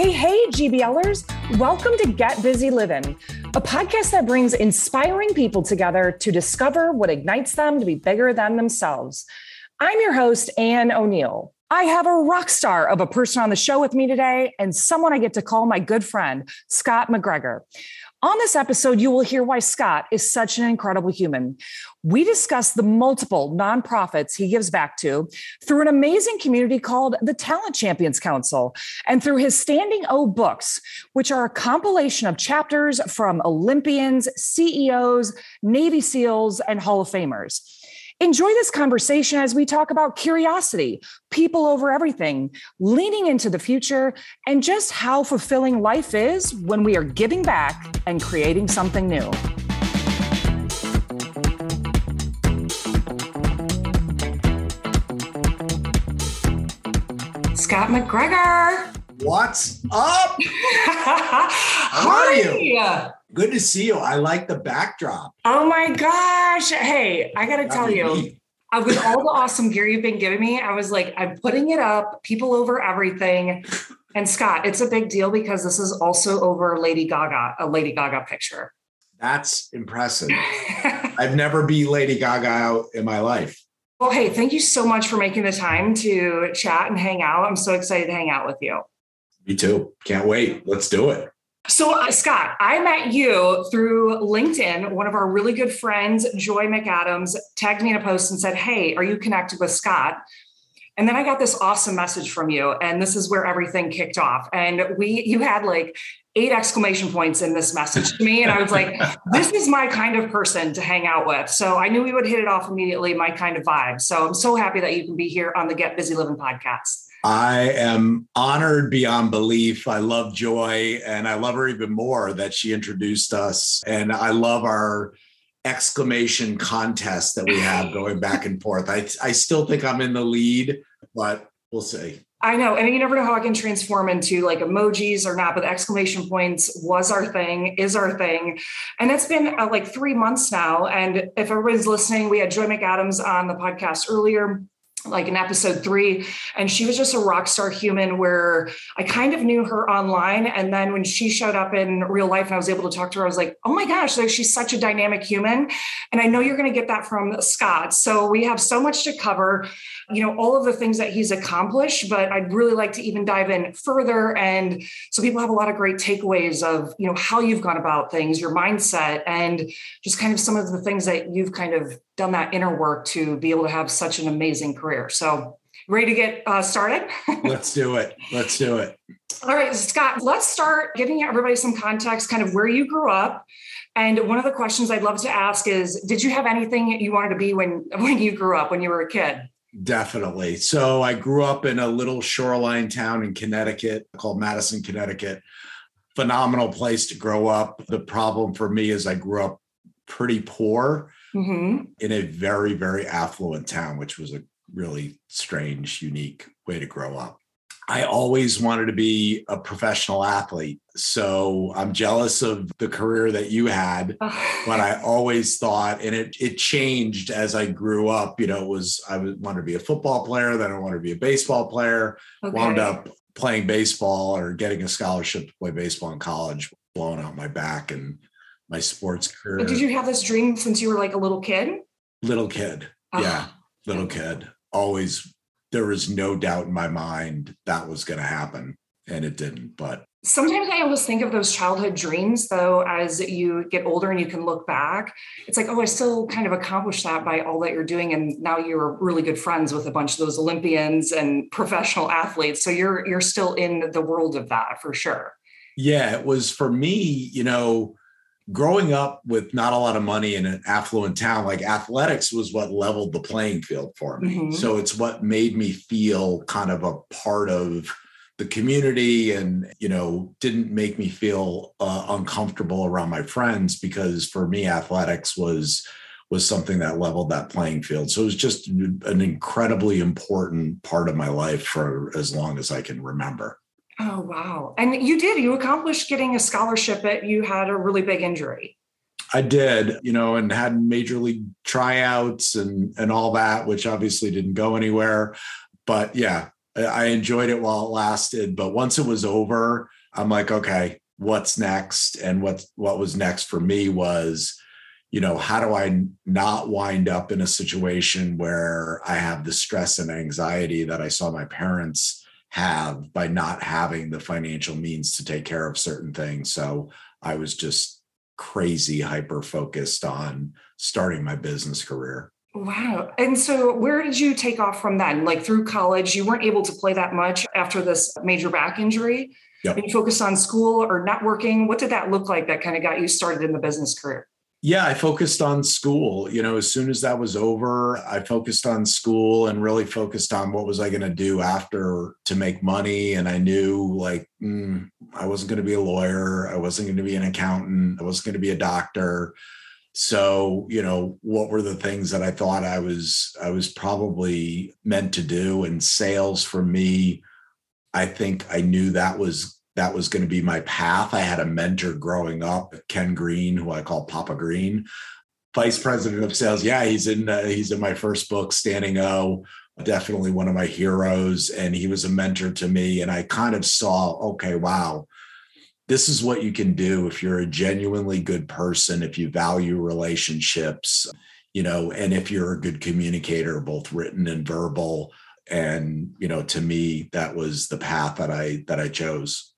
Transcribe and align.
Hey, 0.00 0.12
hey, 0.12 0.46
GBLers. 0.46 1.28
Welcome 1.58 1.92
to 1.98 2.10
Get 2.10 2.42
Busy 2.42 2.70
Living, 2.70 3.18
a 3.54 3.60
podcast 3.60 4.12
that 4.12 4.24
brings 4.24 4.54
inspiring 4.54 5.34
people 5.34 5.62
together 5.62 6.10
to 6.10 6.32
discover 6.32 6.90
what 6.90 7.10
ignites 7.10 7.52
them 7.52 7.78
to 7.78 7.84
be 7.84 7.96
bigger 7.96 8.32
than 8.32 8.56
themselves. 8.56 9.26
I'm 9.78 10.00
your 10.00 10.14
host, 10.14 10.48
Anne 10.56 10.90
O'Neill. 10.90 11.52
I 11.70 11.82
have 11.82 12.06
a 12.06 12.14
rock 12.14 12.48
star 12.48 12.88
of 12.88 13.02
a 13.02 13.06
person 13.06 13.42
on 13.42 13.50
the 13.50 13.56
show 13.56 13.78
with 13.78 13.92
me 13.92 14.06
today 14.06 14.54
and 14.58 14.74
someone 14.74 15.12
I 15.12 15.18
get 15.18 15.34
to 15.34 15.42
call 15.42 15.66
my 15.66 15.78
good 15.78 16.02
friend, 16.02 16.48
Scott 16.68 17.08
McGregor. 17.08 17.60
On 18.22 18.36
this 18.36 18.54
episode, 18.54 19.00
you 19.00 19.10
will 19.10 19.22
hear 19.22 19.42
why 19.42 19.60
Scott 19.60 20.04
is 20.12 20.30
such 20.30 20.58
an 20.58 20.68
incredible 20.68 21.10
human. 21.10 21.56
We 22.02 22.22
discuss 22.22 22.74
the 22.74 22.82
multiple 22.82 23.56
nonprofits 23.58 24.36
he 24.36 24.48
gives 24.48 24.68
back 24.68 24.98
to 24.98 25.30
through 25.64 25.80
an 25.80 25.88
amazing 25.88 26.38
community 26.38 26.78
called 26.78 27.16
the 27.22 27.32
Talent 27.32 27.74
Champions 27.74 28.20
Council 28.20 28.76
and 29.08 29.24
through 29.24 29.38
his 29.38 29.58
Standing 29.58 30.04
O 30.10 30.26
books, 30.26 30.82
which 31.14 31.32
are 31.32 31.46
a 31.46 31.50
compilation 31.50 32.28
of 32.28 32.36
chapters 32.36 33.00
from 33.10 33.40
Olympians, 33.42 34.28
CEOs, 34.36 35.34
Navy 35.62 36.02
SEALs, 36.02 36.60
and 36.68 36.78
Hall 36.78 37.00
of 37.00 37.08
Famers. 37.08 37.62
Enjoy 38.22 38.48
this 38.48 38.70
conversation 38.70 39.38
as 39.38 39.54
we 39.54 39.64
talk 39.64 39.90
about 39.90 40.14
curiosity, 40.14 41.00
people 41.30 41.64
over 41.64 41.90
everything, 41.90 42.50
leaning 42.78 43.28
into 43.28 43.48
the 43.48 43.58
future, 43.58 44.12
and 44.46 44.62
just 44.62 44.92
how 44.92 45.22
fulfilling 45.22 45.80
life 45.80 46.14
is 46.14 46.54
when 46.54 46.82
we 46.84 46.98
are 46.98 47.02
giving 47.02 47.42
back 47.42 47.98
and 48.06 48.22
creating 48.22 48.68
something 48.68 49.08
new. 49.08 49.22
Scott 57.56 57.88
McGregor. 57.88 58.94
What's 59.22 59.82
up? 59.90 60.36
How 60.74 62.10
are 62.10 62.34
you? 62.34 63.12
Good 63.32 63.52
to 63.52 63.60
see 63.60 63.86
you. 63.86 63.96
I 63.96 64.16
like 64.16 64.48
the 64.48 64.58
backdrop. 64.58 65.34
Oh 65.44 65.66
my 65.68 65.94
gosh. 65.94 66.70
Hey, 66.70 67.32
I 67.36 67.46
got 67.46 67.58
to 67.58 67.68
tell 67.68 67.90
you, 67.90 68.32
uh, 68.72 68.82
with 68.84 69.04
all 69.04 69.22
the 69.22 69.30
awesome 69.30 69.70
gear 69.70 69.86
you've 69.86 70.02
been 70.02 70.18
giving 70.18 70.40
me, 70.40 70.60
I 70.60 70.74
was 70.74 70.90
like, 70.90 71.14
I'm 71.16 71.38
putting 71.38 71.70
it 71.70 71.78
up, 71.78 72.22
people 72.22 72.54
over 72.54 72.82
everything. 72.82 73.64
And 74.14 74.28
Scott, 74.28 74.66
it's 74.66 74.80
a 74.80 74.88
big 74.88 75.08
deal 75.08 75.30
because 75.30 75.62
this 75.62 75.78
is 75.78 75.92
also 75.92 76.40
over 76.40 76.78
Lady 76.78 77.06
Gaga, 77.06 77.56
a 77.60 77.66
Lady 77.66 77.92
Gaga 77.92 78.26
picture. 78.28 78.72
That's 79.20 79.68
impressive. 79.72 80.30
I've 80.84 81.36
never 81.36 81.64
be 81.66 81.86
Lady 81.86 82.18
Gaga 82.18 82.48
out 82.48 82.86
in 82.94 83.04
my 83.04 83.20
life. 83.20 83.62
Well, 84.00 84.10
hey, 84.10 84.30
thank 84.30 84.52
you 84.52 84.60
so 84.60 84.86
much 84.86 85.08
for 85.08 85.18
making 85.18 85.42
the 85.42 85.52
time 85.52 85.94
to 85.96 86.50
chat 86.54 86.88
and 86.88 86.98
hang 86.98 87.22
out. 87.22 87.44
I'm 87.44 87.56
so 87.56 87.74
excited 87.74 88.06
to 88.06 88.12
hang 88.12 88.30
out 88.30 88.46
with 88.46 88.56
you. 88.60 88.80
Me 89.46 89.54
too. 89.54 89.92
Can't 90.04 90.26
wait. 90.26 90.66
Let's 90.66 90.88
do 90.88 91.10
it. 91.10 91.28
So, 91.70 91.92
uh, 91.92 92.10
Scott, 92.10 92.56
I 92.58 92.80
met 92.80 93.12
you 93.12 93.64
through 93.70 94.18
LinkedIn. 94.18 94.90
One 94.90 95.06
of 95.06 95.14
our 95.14 95.30
really 95.30 95.52
good 95.52 95.72
friends, 95.72 96.26
Joy 96.34 96.66
McAdams, 96.66 97.36
tagged 97.54 97.80
me 97.80 97.90
in 97.90 97.96
a 97.96 98.02
post 98.02 98.32
and 98.32 98.40
said, 98.40 98.56
Hey, 98.56 98.96
are 98.96 99.04
you 99.04 99.16
connected 99.16 99.60
with 99.60 99.70
Scott? 99.70 100.18
And 100.96 101.08
then 101.08 101.14
I 101.14 101.22
got 101.22 101.38
this 101.38 101.56
awesome 101.60 101.94
message 101.94 102.32
from 102.32 102.50
you. 102.50 102.72
And 102.72 103.00
this 103.00 103.14
is 103.14 103.30
where 103.30 103.46
everything 103.46 103.90
kicked 103.90 104.18
off. 104.18 104.48
And 104.52 104.96
we, 104.98 105.22
you 105.24 105.38
had 105.38 105.64
like 105.64 105.96
eight 106.34 106.50
exclamation 106.50 107.12
points 107.12 107.40
in 107.40 107.54
this 107.54 107.72
message 107.72 108.18
to 108.18 108.24
me. 108.24 108.42
And 108.42 108.50
I 108.50 108.60
was 108.60 108.72
like, 108.72 109.00
this 109.32 109.52
is 109.52 109.68
my 109.68 109.86
kind 109.86 110.16
of 110.16 110.28
person 110.28 110.72
to 110.74 110.80
hang 110.80 111.06
out 111.06 111.24
with. 111.24 111.48
So 111.48 111.76
I 111.76 111.88
knew 111.88 112.02
we 112.02 112.12
would 112.12 112.26
hit 112.26 112.40
it 112.40 112.48
off 112.48 112.68
immediately, 112.68 113.14
my 113.14 113.30
kind 113.30 113.56
of 113.56 113.62
vibe. 113.62 114.00
So 114.00 114.26
I'm 114.26 114.34
so 114.34 114.56
happy 114.56 114.80
that 114.80 114.96
you 114.96 115.04
can 115.04 115.14
be 115.14 115.28
here 115.28 115.52
on 115.54 115.68
the 115.68 115.74
Get 115.76 115.96
Busy 115.96 116.16
Living 116.16 116.36
podcast. 116.36 117.06
I 117.22 117.70
am 117.72 118.28
honored 118.34 118.90
beyond 118.90 119.30
belief. 119.30 119.86
I 119.86 119.98
love 119.98 120.34
Joy 120.34 121.00
and 121.04 121.28
I 121.28 121.34
love 121.34 121.54
her 121.54 121.68
even 121.68 121.90
more 121.90 122.32
that 122.32 122.54
she 122.54 122.72
introduced 122.72 123.34
us. 123.34 123.82
And 123.86 124.12
I 124.12 124.30
love 124.30 124.64
our 124.64 125.12
exclamation 125.64 126.56
contest 126.56 127.34
that 127.34 127.46
we 127.46 127.60
have 127.60 127.92
going 127.92 128.20
back 128.20 128.46
and 128.46 128.60
forth. 128.62 128.88
I, 128.88 129.06
I 129.22 129.32
still 129.32 129.66
think 129.66 129.84
I'm 129.84 130.00
in 130.00 130.14
the 130.14 130.24
lead, 130.24 130.80
but 131.14 131.48
we'll 131.70 131.82
see. 131.82 132.20
I 132.42 132.56
know. 132.56 132.76
And 132.76 132.88
you 132.88 132.98
never 132.98 133.14
know 133.16 133.24
how 133.24 133.34
I 133.34 133.40
can 133.40 133.52
transform 133.52 134.08
into 134.08 134.40
like 134.46 134.60
emojis 134.60 135.26
or 135.26 135.36
not, 135.36 135.54
but 135.54 135.62
exclamation 135.62 136.26
points 136.26 136.80
was 136.82 137.12
our 137.12 137.26
thing, 137.26 137.74
is 137.76 137.94
our 137.94 138.16
thing. 138.16 138.58
And 138.98 139.10
it's 139.10 139.28
been 139.28 139.58
uh, 139.58 139.68
like 139.70 139.86
three 139.86 140.14
months 140.14 140.50
now. 140.50 140.86
And 140.86 141.30
if 141.36 141.50
everybody's 141.50 141.86
listening, 141.86 142.30
we 142.30 142.38
had 142.38 142.50
Joy 142.50 142.64
McAdams 142.64 143.22
on 143.22 143.46
the 143.46 143.54
podcast 143.54 144.06
earlier 144.08 144.62
like 145.06 145.28
in 145.28 145.36
episode 145.36 145.82
three 145.82 146.26
and 146.56 146.70
she 146.70 146.84
was 146.84 146.96
just 146.96 147.14
a 147.14 147.18
rock 147.18 147.46
star 147.46 147.70
human 147.70 148.18
where 148.18 148.68
i 148.96 149.02
kind 149.02 149.32
of 149.32 149.42
knew 149.42 149.64
her 149.64 149.88
online 149.88 150.46
and 150.46 150.72
then 150.72 150.92
when 150.92 151.04
she 151.04 151.30
showed 151.30 151.54
up 151.54 151.72
in 151.74 152.00
real 152.00 152.26
life 152.26 152.46
and 152.46 152.54
i 152.54 152.56
was 152.56 152.68
able 152.68 152.88
to 152.88 152.94
talk 152.94 153.10
to 153.10 153.18
her 153.18 153.24
i 153.24 153.28
was 153.28 153.36
like 153.36 153.56
oh 153.64 153.72
my 153.72 153.86
gosh 153.86 154.18
like 154.18 154.28
she's 154.28 154.52
such 154.52 154.72
a 154.72 154.78
dynamic 154.78 155.22
human 155.22 155.70
and 156.12 156.20
i 156.20 156.26
know 156.26 156.40
you're 156.40 156.56
going 156.56 156.72
to 156.72 156.78
get 156.78 156.88
that 156.88 157.06
from 157.06 157.40
scott. 157.40 157.94
So 157.94 158.28
we 158.28 158.44
have 158.44 158.60
so 158.60 158.80
much 158.80 159.04
to 159.04 159.16
cover 159.16 159.66
you 160.10 160.22
know 160.22 160.36
all 160.36 160.56
of 160.56 160.64
the 160.64 160.72
things 160.72 160.98
that 160.98 161.12
he's 161.12 161.30
accomplished 161.30 162.08
but 162.08 162.30
i'd 162.32 162.52
really 162.52 162.74
like 162.74 162.92
to 162.92 163.02
even 163.02 163.24
dive 163.24 163.50
in 163.50 163.72
further 163.72 164.36
and 164.36 164.82
so 165.10 165.22
people 165.22 165.40
have 165.40 165.50
a 165.50 165.54
lot 165.54 165.68
of 165.68 165.76
great 165.76 165.96
takeaways 165.96 166.62
of 166.62 166.92
you 166.98 167.06
know 167.06 167.14
how 167.16 167.40
you've 167.40 167.60
gone 167.60 167.76
about 167.76 168.10
things 168.10 168.40
your 168.40 168.54
mindset 168.54 169.22
and 169.26 169.70
just 170.02 170.18
kind 170.18 170.32
of 170.32 170.40
some 170.40 170.56
of 170.56 170.70
the 170.70 170.80
things 170.80 171.04
that 171.04 171.34
you've 171.34 171.52
kind 171.52 171.74
of 171.74 171.98
done 172.20 172.32
that 172.32 172.52
inner 172.52 172.76
work 172.76 173.06
to 173.06 173.38
be 173.38 173.50
able 173.50 173.62
to 173.62 173.70
have 173.70 173.90
such 173.90 174.18
an 174.18 174.28
amazing 174.28 174.74
career. 174.74 175.08
So, 175.08 175.56
ready 175.88 176.06
to 176.08 176.14
get 176.14 176.42
uh, 176.46 176.60
started? 176.60 177.08
let's 177.44 177.72
do 177.72 177.96
it. 177.96 178.14
Let's 178.30 178.58
do 178.58 178.76
it. 178.76 178.98
All 179.42 179.54
right, 179.54 179.74
Scott, 179.74 180.22
let's 180.22 180.46
start 180.46 180.94
giving 180.96 181.22
everybody 181.22 181.56
some 181.56 181.74
context, 181.74 182.28
kind 182.28 182.42
of 182.42 182.52
where 182.52 182.68
you 182.68 182.86
grew 182.86 183.10
up. 183.10 183.46
And 183.96 184.28
one 184.28 184.36
of 184.36 184.44
the 184.44 184.50
questions 184.50 184.90
I'd 184.90 185.02
love 185.02 185.16
to 185.22 185.30
ask 185.30 185.66
is 185.66 185.98
Did 186.06 186.22
you 186.22 186.30
have 186.30 186.44
anything 186.44 187.00
you 187.00 187.12
wanted 187.12 187.30
to 187.30 187.36
be 187.36 187.54
when, 187.54 187.86
when 187.96 188.18
you 188.18 188.32
grew 188.32 188.56
up, 188.58 188.70
when 188.70 188.82
you 188.82 188.90
were 188.90 189.00
a 189.00 189.08
kid? 189.08 189.40
Definitely. 189.82 190.56
So, 190.56 191.00
I 191.00 191.14
grew 191.14 191.42
up 191.42 191.64
in 191.64 191.78
a 191.78 191.88
little 191.88 192.20
shoreline 192.20 192.90
town 192.90 193.24
in 193.24 193.32
Connecticut 193.32 194.08
called 194.18 194.38
Madison, 194.38 194.82
Connecticut. 194.82 195.42
Phenomenal 196.16 196.68
place 196.68 197.06
to 197.06 197.14
grow 197.14 197.46
up. 197.46 197.82
The 197.86 198.00
problem 198.00 198.52
for 198.52 198.68
me 198.68 198.90
is 198.90 199.06
I 199.06 199.14
grew 199.14 199.42
up 199.42 199.62
pretty 200.06 200.40
poor 200.40 201.12
mm-hmm. 201.34 201.84
in 201.98 202.12
a 202.12 202.22
very, 202.22 202.74
very 202.74 203.06
affluent 203.06 203.66
town, 203.66 203.96
which 203.96 204.18
was 204.18 204.34
a 204.34 204.42
really 204.74 205.18
strange, 205.28 206.02
unique 206.02 206.46
way 206.66 206.78
to 206.78 206.86
grow 206.86 207.16
up. 207.16 207.38
I 207.88 208.04
always 208.04 208.60
wanted 208.60 208.86
to 208.86 208.92
be 208.92 209.44
a 209.48 209.58
professional 209.58 210.24
athlete. 210.24 210.80
So 210.94 211.72
I'm 211.74 211.92
jealous 211.92 212.40
of 212.40 212.70
the 212.78 212.86
career 212.86 213.32
that 213.32 213.50
you 213.50 213.66
had, 213.66 214.16
but 214.20 214.78
I 214.78 215.00
always 215.02 215.58
thought, 215.58 216.00
and 216.00 216.14
it 216.14 216.36
it 216.38 216.56
changed 216.56 217.30
as 217.30 217.56
I 217.56 217.66
grew 217.66 218.08
up. 218.08 218.40
You 218.40 218.46
know, 218.46 218.62
it 218.62 218.68
was 218.68 219.02
I 219.08 219.18
wanted 219.18 219.60
to 219.60 219.66
be 219.66 219.74
a 219.74 219.80
football 219.80 220.24
player, 220.24 220.56
then 220.56 220.70
I 220.70 220.78
wanted 220.78 220.96
to 220.96 221.02
be 221.02 221.12
a 221.12 221.16
baseball 221.16 221.66
player, 221.66 222.16
okay. 222.44 222.56
wound 222.56 222.78
up 222.78 223.08
playing 223.34 223.66
baseball 223.66 224.36
or 224.36 224.52
getting 224.52 224.82
a 224.82 224.88
scholarship 224.88 225.48
to 225.48 225.54
play 225.58 225.72
baseball 225.72 226.12
in 226.12 226.20
college, 226.20 226.72
blowing 226.94 227.20
out 227.20 227.34
my 227.34 227.48
back 227.48 227.90
and 227.90 228.18
my 228.70 228.80
sports 228.80 229.28
career. 229.28 229.58
But 229.58 229.68
did 229.68 229.80
you 229.80 229.90
have 229.90 230.06
this 230.06 230.22
dream 230.22 230.56
since 230.56 230.80
you 230.80 230.88
were 230.88 230.98
like 230.98 231.14
a 231.14 231.18
little 231.18 231.40
kid? 231.40 231.80
Little 232.22 232.48
kid. 232.48 232.88
Oh. 233.12 233.20
Yeah. 233.20 233.28
Uh-huh. 233.28 233.48
Little 233.86 234.06
kid. 234.06 234.48
Always 234.72 235.34
there 235.72 235.86
was 235.86 236.08
no 236.08 236.36
doubt 236.36 236.66
in 236.66 236.72
my 236.72 236.88
mind 236.88 237.54
that 237.66 237.88
was 237.88 238.04
going 238.04 238.18
to 238.18 238.26
happen 238.26 238.76
and 239.08 239.24
it 239.24 239.36
didn't. 239.36 239.76
But 239.76 240.04
sometimes 240.24 240.68
I 240.70 240.82
always 240.82 241.04
think 241.04 241.22
of 241.22 241.32
those 241.32 241.54
childhood 241.54 241.94
dreams 241.94 242.48
though 242.48 242.82
as 242.82 243.20
you 243.20 243.64
get 243.70 243.86
older 243.86 244.10
and 244.10 244.20
you 244.20 244.26
can 244.26 244.44
look 244.44 244.66
back. 244.66 245.14
It's 245.46 245.56
like, 245.56 245.68
oh, 245.68 245.80
I 245.80 245.84
still 245.84 246.26
kind 246.26 246.46
of 246.46 246.52
accomplished 246.52 247.04
that 247.04 247.24
by 247.24 247.40
all 247.40 247.60
that 247.60 247.72
you're 247.72 247.84
doing. 247.84 248.12
And 248.12 248.38
now 248.40 248.58
you're 248.58 248.96
really 249.00 249.22
good 249.22 249.38
friends 249.38 249.72
with 249.72 249.86
a 249.86 249.90
bunch 249.90 250.12
of 250.12 250.18
those 250.18 250.38
Olympians 250.38 251.12
and 251.12 251.50
professional 251.52 252.10
athletes. 252.10 252.62
So 252.62 252.70
you're 252.70 253.06
you're 253.06 253.20
still 253.20 253.54
in 253.54 253.90
the 253.92 254.02
world 254.02 254.36
of 254.36 254.48
that 254.48 254.80
for 254.82 254.92
sure. 254.92 255.34
Yeah, 255.76 256.18
it 256.18 256.26
was 256.26 256.50
for 256.50 256.70
me, 256.70 257.30
you 257.32 257.44
know, 257.44 257.94
growing 258.52 258.92
up 258.92 259.20
with 259.26 259.54
not 259.54 259.72
a 259.72 259.78
lot 259.78 259.96
of 259.96 260.02
money 260.02 260.34
in 260.34 260.46
an 260.46 260.62
affluent 260.66 261.16
town, 261.16 261.44
like 261.44 261.62
athletics 261.62 262.32
was 262.32 262.52
what 262.52 262.70
leveled 262.70 263.12
the 263.12 263.20
playing 263.20 263.62
field 263.62 263.92
for 263.96 264.18
me. 264.20 264.36
Mm-hmm. 264.36 264.52
So 264.52 264.78
it's 264.78 264.96
what 264.96 265.22
made 265.22 265.56
me 265.56 265.72
feel 265.72 266.42
kind 266.44 266.70
of 266.70 266.82
a 266.82 266.98
part 267.14 267.50
of 267.50 267.92
the 268.40 268.46
community 268.46 269.32
and 269.32 269.70
you 269.80 269.88
know 269.88 270.34
didn't 270.40 270.70
make 270.70 270.98
me 270.98 271.10
feel 271.10 271.74
uh, 271.78 272.06
uncomfortable 272.08 272.86
around 272.86 273.10
my 273.10 273.22
friends 273.22 273.78
because 273.78 274.26
for 274.26 274.48
me 274.48 274.66
athletics 274.66 275.36
was 275.36 275.86
was 276.30 276.48
something 276.48 276.78
that 276.78 276.98
leveled 276.98 277.28
that 277.28 277.50
playing 277.50 277.82
field 277.82 278.10
so 278.10 278.22
it 278.22 278.24
was 278.24 278.34
just 278.34 278.66
an 278.68 279.20
incredibly 279.20 280.00
important 280.00 280.82
part 280.82 281.10
of 281.10 281.16
my 281.16 281.28
life 281.28 281.66
for 281.66 282.10
as 282.16 282.34
long 282.34 282.56
as 282.56 282.70
i 282.70 282.80
can 282.80 283.02
remember 283.02 283.59
Oh, 284.02 284.20
wow. 284.20 284.74
And 284.78 284.94
you 284.94 285.20
did, 285.20 285.42
you 285.42 285.52
accomplished 285.52 286.08
getting 286.08 286.34
a 286.34 286.38
scholarship, 286.38 287.02
but 287.02 287.24
you 287.24 287.42
had 287.42 287.68
a 287.68 287.76
really 287.76 288.00
big 288.00 288.22
injury. 288.22 288.78
I 289.34 289.42
did, 289.42 289.98
you 290.02 290.12
know, 290.12 290.36
and 290.36 290.50
had 290.50 290.80
major 290.80 291.18
league 291.18 291.44
tryouts 291.64 292.56
and 292.56 292.94
and 292.98 293.12
all 293.12 293.32
that, 293.32 293.66
which 293.66 293.86
obviously 293.86 294.30
didn't 294.30 294.54
go 294.54 294.74
anywhere. 294.74 295.36
But 295.86 296.16
yeah, 296.16 296.48
I 296.76 297.06
enjoyed 297.06 297.50
it 297.50 297.60
while 297.60 297.86
it 297.86 297.90
lasted, 297.90 298.56
but 298.56 298.72
once 298.72 298.98
it 298.98 299.06
was 299.06 299.24
over, 299.24 299.90
I'm 300.14 300.30
like, 300.30 300.50
okay, 300.50 301.00
what's 301.18 301.58
next? 301.58 302.16
And 302.16 302.42
what 302.42 302.64
what 302.76 302.98
was 302.98 303.16
next 303.16 303.44
for 303.44 303.60
me 303.60 303.88
was, 303.90 304.58
you 305.10 305.20
know, 305.20 305.36
how 305.36 305.60
do 305.60 305.74
I 305.74 306.06
not 306.24 306.70
wind 306.70 307.08
up 307.08 307.30
in 307.30 307.42
a 307.42 307.46
situation 307.46 308.38
where 308.38 309.00
I 309.06 309.16
have 309.16 309.44
the 309.44 309.52
stress 309.52 309.98
and 309.98 310.10
anxiety 310.10 310.84
that 310.84 311.02
I 311.02 311.08
saw 311.08 311.30
my 311.30 311.44
parents 311.44 312.19
have 312.50 313.12
by 313.12 313.28
not 313.28 313.62
having 313.62 314.10
the 314.10 314.20
financial 314.20 314.76
means 314.76 315.16
to 315.16 315.24
take 315.24 315.44
care 315.44 315.66
of 315.66 315.78
certain 315.78 316.12
things. 316.12 316.52
So 316.52 316.90
I 317.22 317.36
was 317.36 317.56
just 317.56 318.02
crazy 318.36 319.00
hyper 319.00 319.42
focused 319.42 320.04
on 320.04 320.54
starting 320.76 321.22
my 321.22 321.36
business 321.36 321.84
career. 321.84 322.32
Wow. 322.54 323.12
And 323.18 323.38
so 323.38 323.72
where 323.72 324.02
did 324.02 324.18
you 324.18 324.34
take 324.34 324.58
off 324.58 324.80
from 324.82 324.98
then? 324.98 325.24
Like 325.24 325.42
through 325.42 325.64
college, 325.64 326.16
you 326.16 326.24
weren't 326.24 326.42
able 326.42 326.62
to 326.62 326.72
play 326.72 326.92
that 326.94 327.14
much 327.14 327.46
after 327.54 327.80
this 327.80 328.12
major 328.24 328.50
back 328.50 328.78
injury. 328.78 329.36
Yep. 329.62 329.76
And 329.76 329.86
you 329.86 329.92
focused 329.92 330.22
on 330.22 330.36
school 330.36 330.82
or 330.82 331.04
networking. 331.06 331.68
What 331.68 331.78
did 331.78 331.90
that 331.90 332.10
look 332.10 332.28
like 332.28 332.48
that 332.48 332.62
kind 332.62 332.76
of 332.76 332.82
got 332.82 333.00
you 333.00 333.06
started 333.06 333.44
in 333.44 333.52
the 333.52 333.58
business 333.58 333.96
career? 333.96 334.26
Yeah, 334.62 334.84
I 334.84 334.92
focused 334.92 335.40
on 335.40 335.64
school. 335.64 336.30
You 336.30 336.42
know, 336.42 336.58
as 336.58 336.70
soon 336.70 336.90
as 336.90 337.00
that 337.00 337.18
was 337.18 337.34
over, 337.34 337.96
I 338.06 338.20
focused 338.20 338.66
on 338.66 338.84
school 338.84 339.48
and 339.48 339.62
really 339.62 339.86
focused 339.86 340.34
on 340.34 340.52
what 340.52 340.66
was 340.66 340.80
I 340.80 340.90
going 340.90 341.00
to 341.00 341.08
do 341.08 341.40
after 341.40 342.16
to 342.26 342.36
make 342.36 342.62
money. 342.62 343.14
And 343.14 343.26
I 343.26 343.38
knew 343.38 343.94
like 343.96 344.28
mm, 344.42 344.90
I 345.14 345.26
wasn't 345.26 345.48
going 345.48 345.58
to 345.58 345.62
be 345.62 345.74
a 345.74 345.80
lawyer, 345.80 346.48
I 346.48 346.58
wasn't 346.58 346.88
going 346.88 346.98
to 346.98 347.02
be 347.02 347.16
an 347.16 347.22
accountant, 347.22 348.00
I 348.00 348.04
wasn't 348.04 348.26
going 348.26 348.32
to 348.34 348.38
be 348.38 348.50
a 348.50 348.56
doctor. 348.56 349.34
So, 349.94 350.66
you 350.68 350.82
know, 350.82 351.18
what 351.22 351.48
were 351.48 351.62
the 351.62 351.74
things 351.74 352.10
that 352.10 352.22
I 352.22 352.30
thought 352.30 352.62
I 352.62 352.80
was 352.80 353.34
I 353.42 353.50
was 353.50 353.72
probably 353.72 354.76
meant 354.84 355.14
to 355.14 355.22
do? 355.22 355.64
And 355.64 355.82
sales 355.82 356.44
for 356.44 356.62
me, 356.62 357.22
I 357.94 358.04
think 358.04 358.44
I 358.50 358.60
knew 358.60 358.90
that 358.90 359.18
was 359.18 359.59
that 359.76 359.94
was 359.94 360.08
going 360.08 360.22
to 360.22 360.28
be 360.28 360.42
my 360.42 360.60
path. 360.60 361.14
I 361.14 361.20
had 361.20 361.40
a 361.40 361.46
mentor 361.46 361.92
growing 361.92 362.42
up, 362.42 362.74
Ken 362.88 363.14
Green, 363.14 363.56
who 363.56 363.70
I 363.70 363.82
call 363.82 364.04
Papa 364.04 364.34
Green, 364.34 364.86
vice 365.54 365.78
president 365.78 366.24
of 366.24 366.36
sales. 366.36 366.64
Yeah, 366.64 366.84
he's 366.84 367.06
in 367.06 367.28
uh, 367.28 367.44
he's 367.44 367.72
in 367.72 367.80
my 367.80 367.94
first 367.94 368.28
book, 368.28 368.52
Standing 368.52 368.98
O. 368.98 369.44
Definitely 369.82 370.30
one 370.30 370.48
of 370.48 370.54
my 370.54 370.66
heroes, 370.66 371.48
and 371.48 371.74
he 371.74 371.86
was 371.86 372.04
a 372.04 372.10
mentor 372.10 372.50
to 372.50 372.68
me. 372.68 373.00
And 373.00 373.10
I 373.10 373.22
kind 373.22 373.54
of 373.54 373.64
saw, 373.64 374.12
okay, 374.32 374.54
wow, 374.54 375.06
this 375.88 376.08
is 376.08 376.22
what 376.22 376.42
you 376.42 376.52
can 376.52 376.74
do 376.74 377.06
if 377.06 377.22
you're 377.22 377.38
a 377.38 377.46
genuinely 377.46 378.20
good 378.20 378.48
person, 378.48 379.02
if 379.02 379.16
you 379.16 379.30
value 379.30 379.80
relationships, 379.80 381.10
you 381.54 381.62
know, 381.62 381.90
and 381.92 382.12
if 382.12 382.30
you're 382.30 382.52
a 382.52 382.60
good 382.60 382.80
communicator, 382.80 383.58
both 383.60 383.92
written 383.92 384.26
and 384.26 384.46
verbal. 384.46 385.12
And 385.50 386.14
you 386.18 386.28
know, 386.28 386.42
to 386.42 386.60
me, 386.60 387.08
that 387.12 387.34
was 387.34 387.68
the 387.68 387.78
path 387.78 388.16
that 388.16 388.30
I 388.30 388.64
that 388.66 388.78
I 388.78 388.88
chose. 388.88 389.49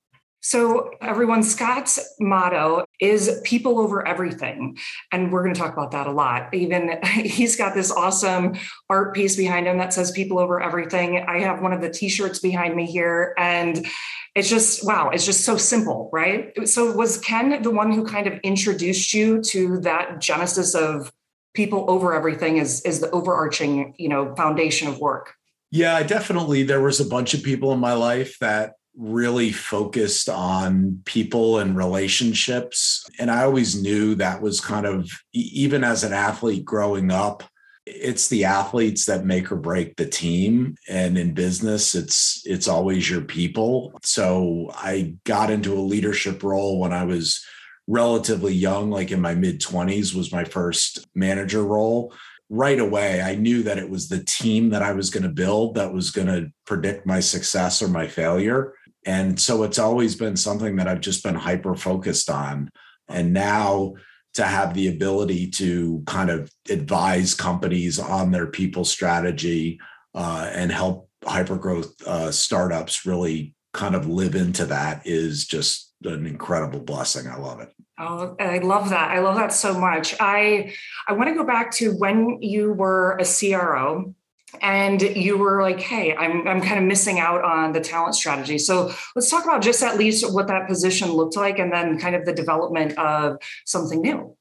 So, 0.44 0.90
everyone, 1.00 1.44
Scott's 1.44 2.00
motto 2.18 2.84
is 3.00 3.40
people 3.44 3.78
over 3.78 4.06
everything. 4.06 4.76
And 5.12 5.30
we're 5.30 5.44
going 5.44 5.54
to 5.54 5.60
talk 5.60 5.72
about 5.72 5.92
that 5.92 6.08
a 6.08 6.10
lot. 6.10 6.52
Even 6.52 6.98
he's 7.04 7.54
got 7.54 7.74
this 7.74 7.92
awesome 7.92 8.54
art 8.90 9.14
piece 9.14 9.36
behind 9.36 9.68
him 9.68 9.78
that 9.78 9.92
says 9.92 10.10
people 10.10 10.40
over 10.40 10.60
everything. 10.60 11.24
I 11.28 11.38
have 11.38 11.62
one 11.62 11.72
of 11.72 11.80
the 11.80 11.90
t 11.90 12.08
shirts 12.08 12.40
behind 12.40 12.74
me 12.74 12.86
here. 12.86 13.34
And 13.38 13.86
it's 14.34 14.50
just, 14.50 14.84
wow, 14.84 15.10
it's 15.10 15.24
just 15.24 15.44
so 15.44 15.56
simple, 15.56 16.10
right? 16.12 16.52
So, 16.68 16.90
was 16.90 17.18
Ken 17.18 17.62
the 17.62 17.70
one 17.70 17.92
who 17.92 18.04
kind 18.04 18.26
of 18.26 18.40
introduced 18.40 19.14
you 19.14 19.42
to 19.42 19.78
that 19.82 20.20
genesis 20.20 20.74
of 20.74 21.12
people 21.54 21.84
over 21.88 22.14
everything 22.14 22.56
is, 22.56 22.80
is 22.82 22.98
the 22.98 23.10
overarching, 23.10 23.94
you 23.96 24.08
know, 24.08 24.34
foundation 24.34 24.88
of 24.88 24.98
work? 24.98 25.34
Yeah, 25.70 26.02
definitely. 26.02 26.64
There 26.64 26.80
was 26.80 26.98
a 26.98 27.04
bunch 27.04 27.32
of 27.32 27.44
people 27.44 27.72
in 27.72 27.78
my 27.78 27.92
life 27.92 28.38
that 28.40 28.74
really 28.96 29.52
focused 29.52 30.28
on 30.28 31.00
people 31.04 31.58
and 31.58 31.76
relationships. 31.76 33.04
And 33.18 33.30
I 33.30 33.44
always 33.44 33.80
knew 33.80 34.14
that 34.16 34.42
was 34.42 34.60
kind 34.60 34.86
of, 34.86 35.10
even 35.32 35.82
as 35.82 36.04
an 36.04 36.12
athlete 36.12 36.64
growing 36.64 37.10
up, 37.10 37.42
it's 37.84 38.28
the 38.28 38.44
athletes 38.44 39.06
that 39.06 39.24
make 39.24 39.50
or 39.50 39.56
break 39.56 39.96
the 39.96 40.06
team. 40.06 40.76
And 40.88 41.18
in 41.18 41.34
business 41.34 41.94
it's 41.94 42.42
it's 42.44 42.68
always 42.68 43.10
your 43.10 43.22
people. 43.22 43.92
So 44.02 44.70
i 44.74 45.14
got 45.24 45.50
into 45.50 45.74
a 45.74 45.80
leadership 45.80 46.42
role 46.42 46.78
when 46.78 46.92
i 46.92 47.04
was 47.04 47.44
relatively 47.88 48.54
young 48.54 48.90
like 48.90 49.10
in 49.10 49.20
my 49.20 49.34
mid 49.34 49.60
20s 49.60 50.14
was 50.14 50.32
my 50.32 50.44
first 50.44 51.06
manager 51.14 51.64
role. 51.64 52.14
Right 52.48 52.78
away 52.78 53.22
i 53.22 53.34
knew 53.34 53.62
that 53.62 53.78
it 53.78 53.88
was 53.88 54.08
the 54.08 54.22
team 54.24 54.68
that 54.70 54.82
i 54.82 54.92
was 54.92 55.08
going 55.08 55.22
to 55.22 55.30
build 55.30 55.74
that 55.74 55.92
was 55.92 56.10
going 56.10 56.26
to 56.28 56.52
predict 56.66 57.06
my 57.06 57.18
success 57.18 57.80
or 57.80 57.88
my 57.88 58.06
failure 58.06 58.74
and 59.04 59.40
so 59.40 59.62
it's 59.62 59.78
always 59.78 60.14
been 60.14 60.36
something 60.36 60.76
that 60.76 60.88
I've 60.88 61.00
just 61.00 61.24
been 61.24 61.34
hyper 61.34 61.74
focused 61.74 62.30
on. 62.30 62.70
And 63.08 63.32
now 63.32 63.94
to 64.34 64.44
have 64.44 64.74
the 64.74 64.88
ability 64.88 65.50
to 65.50 66.02
kind 66.06 66.30
of 66.30 66.50
advise 66.70 67.34
companies 67.34 67.98
on 67.98 68.30
their 68.30 68.46
people 68.46 68.84
strategy 68.84 69.78
uh, 70.14 70.50
and 70.52 70.70
help 70.72 71.08
hyper 71.24 71.56
growth 71.56 71.94
uh, 72.06 72.30
startups 72.30 73.04
really 73.04 73.54
kind 73.72 73.94
of 73.94 74.08
live 74.08 74.34
into 74.34 74.66
that 74.66 75.06
is 75.06 75.46
just 75.46 75.92
an 76.04 76.26
incredible 76.26 76.80
blessing. 76.80 77.26
I 77.26 77.36
love 77.36 77.60
it. 77.60 77.72
Oh, 77.98 78.34
I 78.40 78.58
love 78.58 78.90
that. 78.90 79.10
I 79.10 79.20
love 79.20 79.36
that 79.36 79.52
so 79.52 79.78
much. 79.78 80.14
I 80.18 80.74
I 81.06 81.12
want 81.12 81.28
to 81.28 81.34
go 81.34 81.44
back 81.44 81.70
to 81.72 81.92
when 81.92 82.38
you 82.40 82.72
were 82.72 83.16
a 83.18 83.24
CRO 83.24 84.14
and 84.60 85.00
you 85.02 85.36
were 85.38 85.62
like 85.62 85.80
hey 85.80 86.14
I'm, 86.14 86.46
I'm 86.46 86.60
kind 86.60 86.78
of 86.78 86.84
missing 86.84 87.18
out 87.18 87.42
on 87.42 87.72
the 87.72 87.80
talent 87.80 88.14
strategy 88.14 88.58
so 88.58 88.92
let's 89.14 89.30
talk 89.30 89.44
about 89.44 89.62
just 89.62 89.82
at 89.82 89.96
least 89.96 90.32
what 90.32 90.48
that 90.48 90.68
position 90.68 91.10
looked 91.12 91.36
like 91.36 91.58
and 91.58 91.72
then 91.72 91.98
kind 91.98 92.14
of 92.14 92.24
the 92.24 92.32
development 92.32 92.98
of 92.98 93.38
something 93.64 94.00
new 94.00 94.36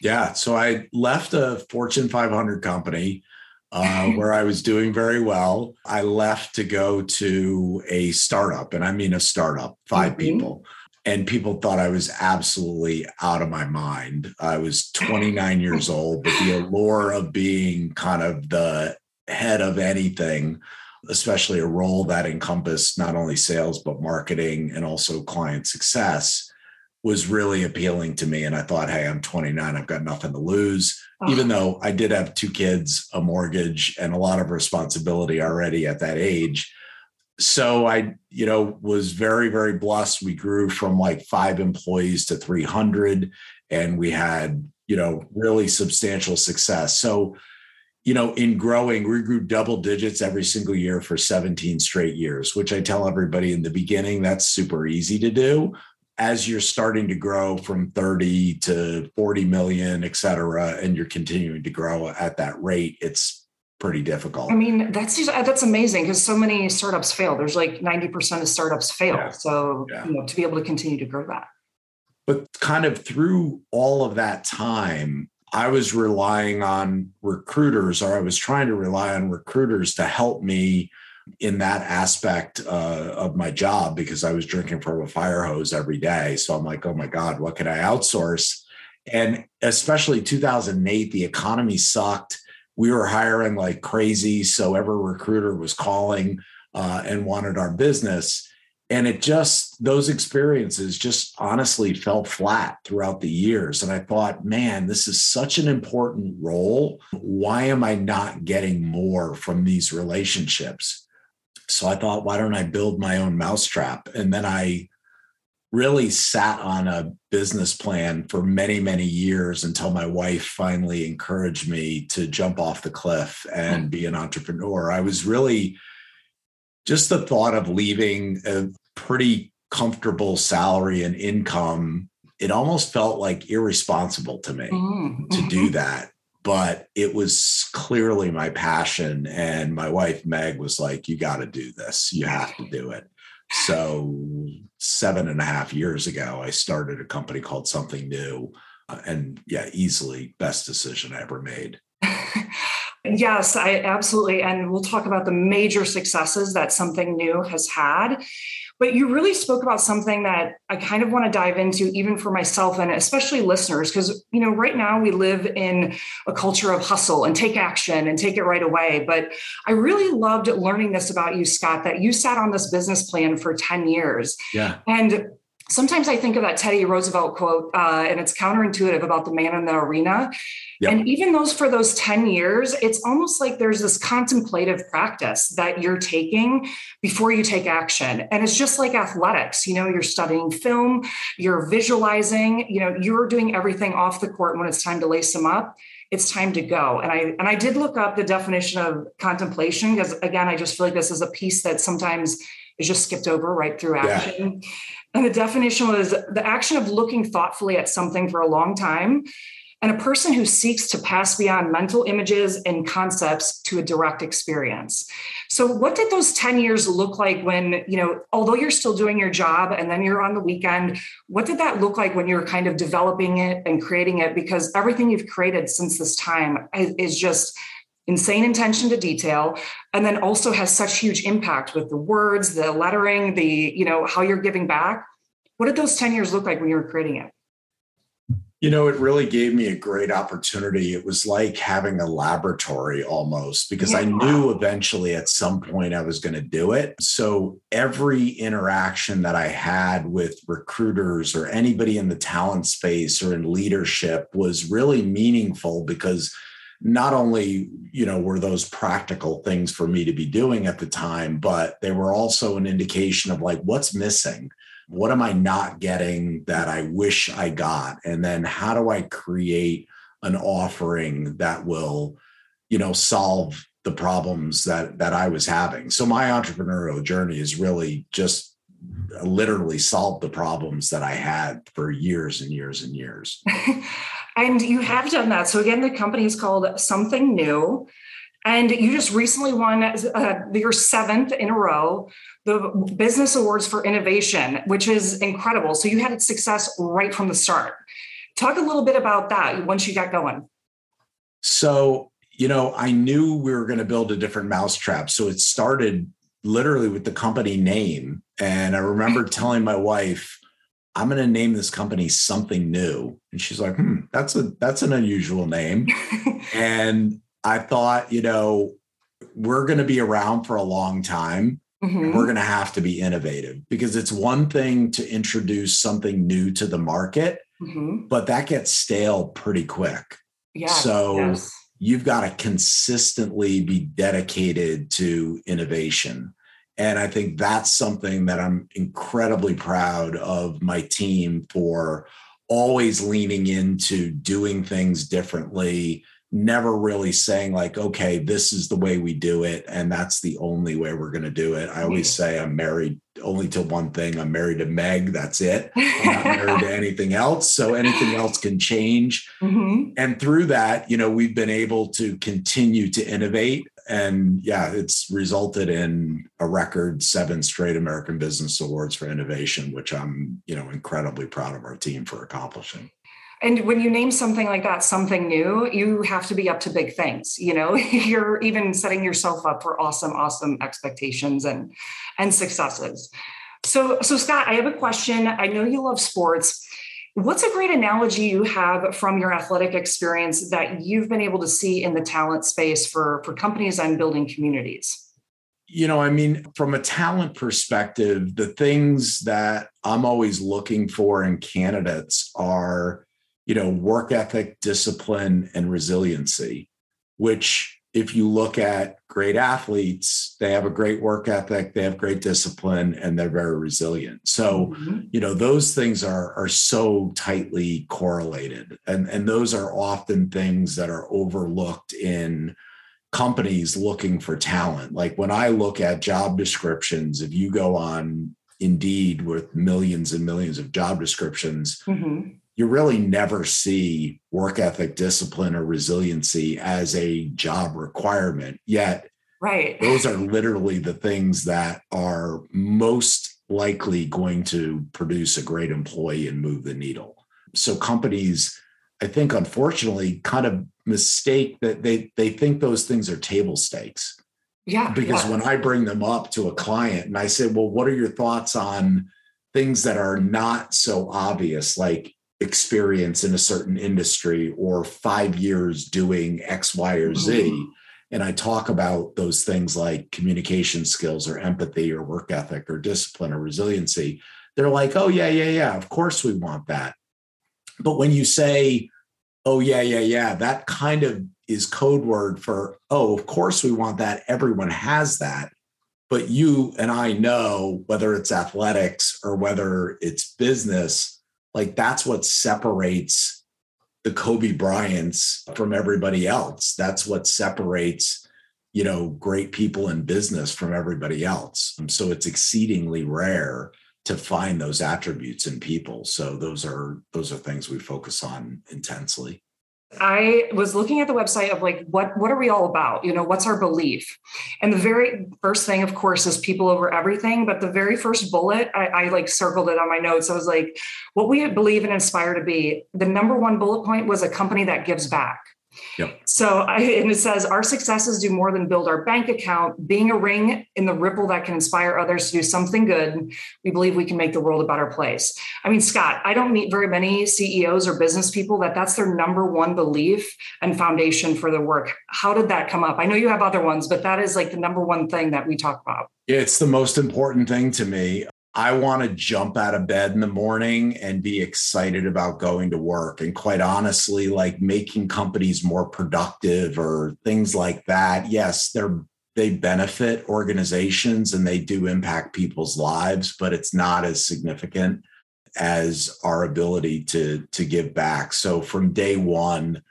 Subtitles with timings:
[0.00, 3.22] yeah so i left a fortune 500 company
[3.72, 8.84] uh, where i was doing very well i left to go to a startup and
[8.84, 10.18] i mean a startup 5 mm-hmm.
[10.18, 10.64] people
[11.06, 14.34] and people thought I was absolutely out of my mind.
[14.40, 18.96] I was 29 years old, but the allure of being kind of the
[19.28, 20.60] head of anything,
[21.08, 26.50] especially a role that encompassed not only sales, but marketing and also client success,
[27.02, 28.44] was really appealing to me.
[28.44, 30.98] And I thought, hey, I'm 29, I've got nothing to lose.
[31.20, 31.30] Oh.
[31.30, 35.86] Even though I did have two kids, a mortgage, and a lot of responsibility already
[35.86, 36.72] at that age.
[37.38, 40.22] So I, you know, was very, very blessed.
[40.22, 43.30] We grew from like five employees to 300,
[43.70, 46.98] and we had, you know, really substantial success.
[46.98, 47.36] So
[48.04, 52.54] you know, in growing, we grew double digits every single year for 17 straight years,
[52.54, 55.72] which I tell everybody in the beginning, that's super easy to do.
[56.18, 61.62] As you're starting to grow from 30 to 40 million, et cetera, and you're continuing
[61.62, 63.48] to grow at that rate, it's
[63.80, 64.52] pretty difficult.
[64.52, 67.36] I mean, that's just, that's amazing because so many startups fail.
[67.36, 69.16] There's like 90% of startups fail.
[69.16, 69.30] Yeah.
[69.30, 70.06] So, yeah.
[70.06, 71.48] you know, to be able to continue to grow that.
[72.26, 78.20] But kind of through all of that time, I was relying on recruiters, or I
[78.20, 80.90] was trying to rely on recruiters to help me
[81.38, 85.72] in that aspect uh, of my job because I was drinking from a fire hose
[85.72, 86.34] every day.
[86.34, 88.62] So I'm like, oh my God, what can I outsource?
[89.12, 92.40] And especially 2008, the economy sucked.
[92.74, 94.42] We were hiring like crazy.
[94.42, 96.40] So every recruiter was calling
[96.74, 98.48] uh, and wanted our business
[98.94, 104.44] and it just those experiences just honestly fell flat throughout the years and i thought
[104.44, 109.92] man this is such an important role why am i not getting more from these
[109.92, 111.04] relationships
[111.68, 114.08] So I thought, why don't I build my own mousetrap?
[114.14, 114.88] And then I
[115.72, 121.68] really sat on a business plan for many, many years until my wife finally encouraged
[121.68, 124.92] me to jump off the cliff and be an entrepreneur.
[124.92, 125.76] I was really
[126.86, 132.08] just the thought of leaving a pretty comfortable salary and income,
[132.38, 135.26] it almost felt like irresponsible to me mm-hmm.
[135.28, 136.10] to do that.
[136.42, 139.26] But it was clearly my passion.
[139.26, 142.12] And my wife, Meg, was like, You got to do this.
[142.12, 143.08] You have to do it.
[143.50, 144.14] So,
[144.78, 148.52] seven and a half years ago, I started a company called Something New.
[148.88, 151.80] Uh, and yeah, easily best decision I ever made.
[153.04, 154.42] Yes, I absolutely.
[154.42, 158.22] And we'll talk about the major successes that something new has had.
[158.80, 162.18] But you really spoke about something that I kind of want to dive into, even
[162.18, 165.94] for myself and especially listeners, because, you know, right now we live in
[166.26, 169.04] a culture of hustle and take action and take it right away.
[169.06, 169.30] But
[169.66, 173.36] I really loved learning this about you, Scott, that you sat on this business plan
[173.36, 174.36] for 10 years.
[174.52, 174.78] Yeah.
[174.88, 175.28] And
[175.70, 179.54] sometimes I think of that Teddy Roosevelt quote, uh, and it's counterintuitive about the man
[179.54, 180.30] in the arena.
[180.80, 180.92] Yep.
[180.92, 185.80] And even those for those 10 years, it's almost like there's this contemplative practice that
[185.80, 186.68] you're taking
[187.00, 188.20] before you take action.
[188.30, 191.04] And it's just like athletics, you know, you're studying film,
[191.38, 195.32] you're visualizing, you know, you're doing everything off the court when it's time to lace
[195.32, 195.76] them up
[196.10, 199.96] it's time to go and i and i did look up the definition of contemplation
[199.96, 202.36] because again i just feel like this is a piece that sometimes
[202.78, 204.68] is just skipped over right through action yeah.
[205.14, 209.24] And the definition was the action of looking thoughtfully at something for a long time
[209.80, 214.22] and a person who seeks to pass beyond mental images and concepts to a direct
[214.22, 215.08] experience.
[215.50, 219.18] So what did those 10 years look like when, you know, although you're still doing
[219.18, 222.36] your job and then you're on the weekend, what did that look like when you
[222.36, 226.68] were kind of developing it and creating it because everything you've created since this time
[226.72, 227.56] is just
[228.06, 229.58] insane attention to detail
[229.92, 234.06] and then also has such huge impact with the words the lettering the you know
[234.06, 235.06] how you're giving back.
[235.56, 237.30] What did those 10 years look like when you were creating it?
[238.60, 240.94] You know it really gave me a great opportunity.
[240.94, 243.98] It was like having a laboratory almost because yeah.
[243.98, 246.94] i knew eventually at some point i was going to do it.
[247.00, 253.34] So every interaction that i had with recruiters or anybody in the talent space or
[253.34, 256.34] in leadership was really meaningful because
[256.80, 260.86] not only you know were those practical things for me to be doing at the
[260.86, 264.50] time but they were also an indication of like what's missing?
[264.88, 267.98] What am i not getting that i wish i got?
[268.04, 269.88] And then how do i create
[270.22, 272.16] an offering that will
[272.70, 275.90] you know solve the problems that that i was having?
[275.90, 278.54] So my entrepreneurial journey is really just
[279.22, 283.42] literally solved the problems that i had for years and years and years
[284.36, 285.48] And you have done that.
[285.48, 287.86] So again, the company is called Something New.
[288.46, 292.10] And you just recently won uh, your seventh in a row,
[292.44, 292.58] the
[292.94, 295.74] Business Awards for Innovation, which is incredible.
[295.74, 297.74] So you had success right from the start.
[298.36, 300.46] Talk a little bit about that once you got going.
[301.42, 305.08] So, you know, I knew we were going to build a different mousetrap.
[305.08, 306.12] So it started
[306.42, 308.22] literally with the company name.
[308.38, 310.38] And I remember telling my wife,
[310.96, 313.18] I'm going to name this company something new.
[313.32, 315.88] And she's like, hmm, that's a that's an unusual name.
[316.54, 318.74] and I thought, you know,
[319.34, 321.60] we're going to be around for a long time.
[321.82, 322.16] Mm-hmm.
[322.16, 326.50] We're going to have to be innovative because it's one thing to introduce something new
[326.52, 328.06] to the market, mm-hmm.
[328.06, 330.16] but that gets stale pretty quick.
[330.54, 330.68] Yeah.
[330.68, 331.52] So yes.
[331.78, 336.34] you've got to consistently be dedicated to innovation.
[336.76, 342.06] And I think that's something that I'm incredibly proud of my team for
[342.48, 348.98] always leaning into doing things differently, never really saying, like, okay, this is the way
[348.98, 349.64] we do it.
[349.68, 351.70] And that's the only way we're going to do it.
[351.70, 355.12] I always say I'm married only to one thing I'm married to Meg.
[355.12, 355.70] That's it.
[355.76, 357.52] I'm not married to anything else.
[357.52, 359.30] So anything else can change.
[359.40, 359.92] Mm-hmm.
[359.96, 365.10] And through that, you know, we've been able to continue to innovate and yeah, it's
[365.10, 370.70] resulted in a record seven straight American Business Awards for innovation, which I'm, you know,
[370.70, 372.90] incredibly proud of our team for accomplishing.
[373.42, 376.70] And when you name something like that, something new, you have to be up to
[376.70, 377.36] big things.
[377.38, 381.74] You know, you're even setting yourself up for awesome, awesome expectations and
[382.18, 383.10] and successes.
[383.64, 385.26] So, so Scott, I have a question.
[385.26, 386.66] I know you love sports.
[387.14, 391.46] What's a great analogy you have from your athletic experience that you've been able to
[391.46, 395.00] see in the talent space for, for companies and building communities?
[395.68, 401.22] You know, I mean, from a talent perspective, the things that I'm always looking for
[401.22, 403.06] in candidates are,
[403.46, 406.68] you know, work ethic, discipline, and resiliency,
[407.16, 411.96] which if you look at great athletes, they have a great work ethic, they have
[411.96, 414.20] great discipline, and they're very resilient.
[414.24, 415.00] So, mm-hmm.
[415.12, 418.76] you know, those things are are so tightly correlated.
[418.88, 422.56] And, and those are often things that are overlooked in
[423.12, 424.92] companies looking for talent.
[424.92, 430.24] Like when I look at job descriptions, if you go on Indeed with millions and
[430.24, 432.30] millions of job descriptions, mm-hmm.
[432.56, 438.60] You really never see work ethic, discipline, or resiliency as a job requirement.
[438.66, 439.08] Yet,
[439.40, 445.70] right, those are literally the things that are most likely going to produce a great
[445.70, 447.16] employee and move the needle.
[447.54, 448.58] So companies
[449.02, 454.20] I think unfortunately kind of mistake that they they think those things are table stakes.
[454.66, 454.92] Yeah.
[454.92, 455.30] Because yeah.
[455.30, 458.08] when I bring them up to a client and I say, well, what are your
[458.08, 459.10] thoughts on
[459.52, 465.86] things that are not so obvious, like experience in a certain industry or five years
[465.86, 467.50] doing X, Y, or Z?
[467.50, 467.70] Mm-hmm.
[468.10, 472.78] And I talk about those things like communication skills or empathy or work ethic or
[472.78, 474.20] discipline or resiliency.
[474.56, 476.94] They're like, oh, yeah, yeah, yeah, of course we want that.
[477.80, 478.88] But when you say,
[479.44, 483.72] oh, yeah, yeah, yeah, that kind of is code word for, oh, of course we
[483.72, 484.22] want that.
[484.28, 485.52] Everyone has that.
[486.08, 491.13] But you and I know whether it's athletics or whether it's business,
[491.54, 493.44] like that's what separates
[494.02, 496.74] the Kobe Bryants from everybody else.
[496.74, 498.28] That's what separates,
[498.72, 501.78] you know, great people in business from everybody else.
[501.88, 503.72] So it's exceedingly rare
[504.04, 508.62] to find those attributes in people so those are those are things we focus on
[508.70, 509.42] intensely
[510.00, 513.04] I was looking at the website of like what what are we all about?
[513.04, 514.18] You know, what's our belief?
[514.60, 517.46] And the very first thing, of course, is people over everything.
[517.46, 520.30] But the very first bullet, I, I like circled it on my notes.
[520.30, 520.78] I was like,
[521.14, 522.84] what we believe and inspire to be.
[522.94, 525.53] The number one bullet point was a company that gives back.
[525.98, 526.22] Yep.
[526.26, 529.86] So I, and it says our successes do more than build our bank account.
[529.86, 533.32] Being a ring in the ripple that can inspire others to do something good,
[533.64, 535.38] we believe we can make the world a better place.
[535.64, 539.14] I mean, Scott, I don't meet very many CEOs or business people that that's their
[539.14, 541.94] number one belief and foundation for their work.
[542.08, 542.98] How did that come up?
[542.98, 545.46] I know you have other ones, but that is like the number one thing that
[545.46, 546.10] we talk about.
[546.26, 548.26] It's the most important thing to me.
[548.56, 552.70] I want to jump out of bed in the morning and be excited about going
[552.70, 553.20] to work.
[553.20, 558.30] And quite honestly, like making companies more productive or things like that.
[558.30, 559.00] Yes, they're
[559.36, 565.04] they benefit organizations and they do impact people's lives, but it's not as significant
[565.56, 568.32] as our ability to to give back.
[568.32, 569.82] So from day one,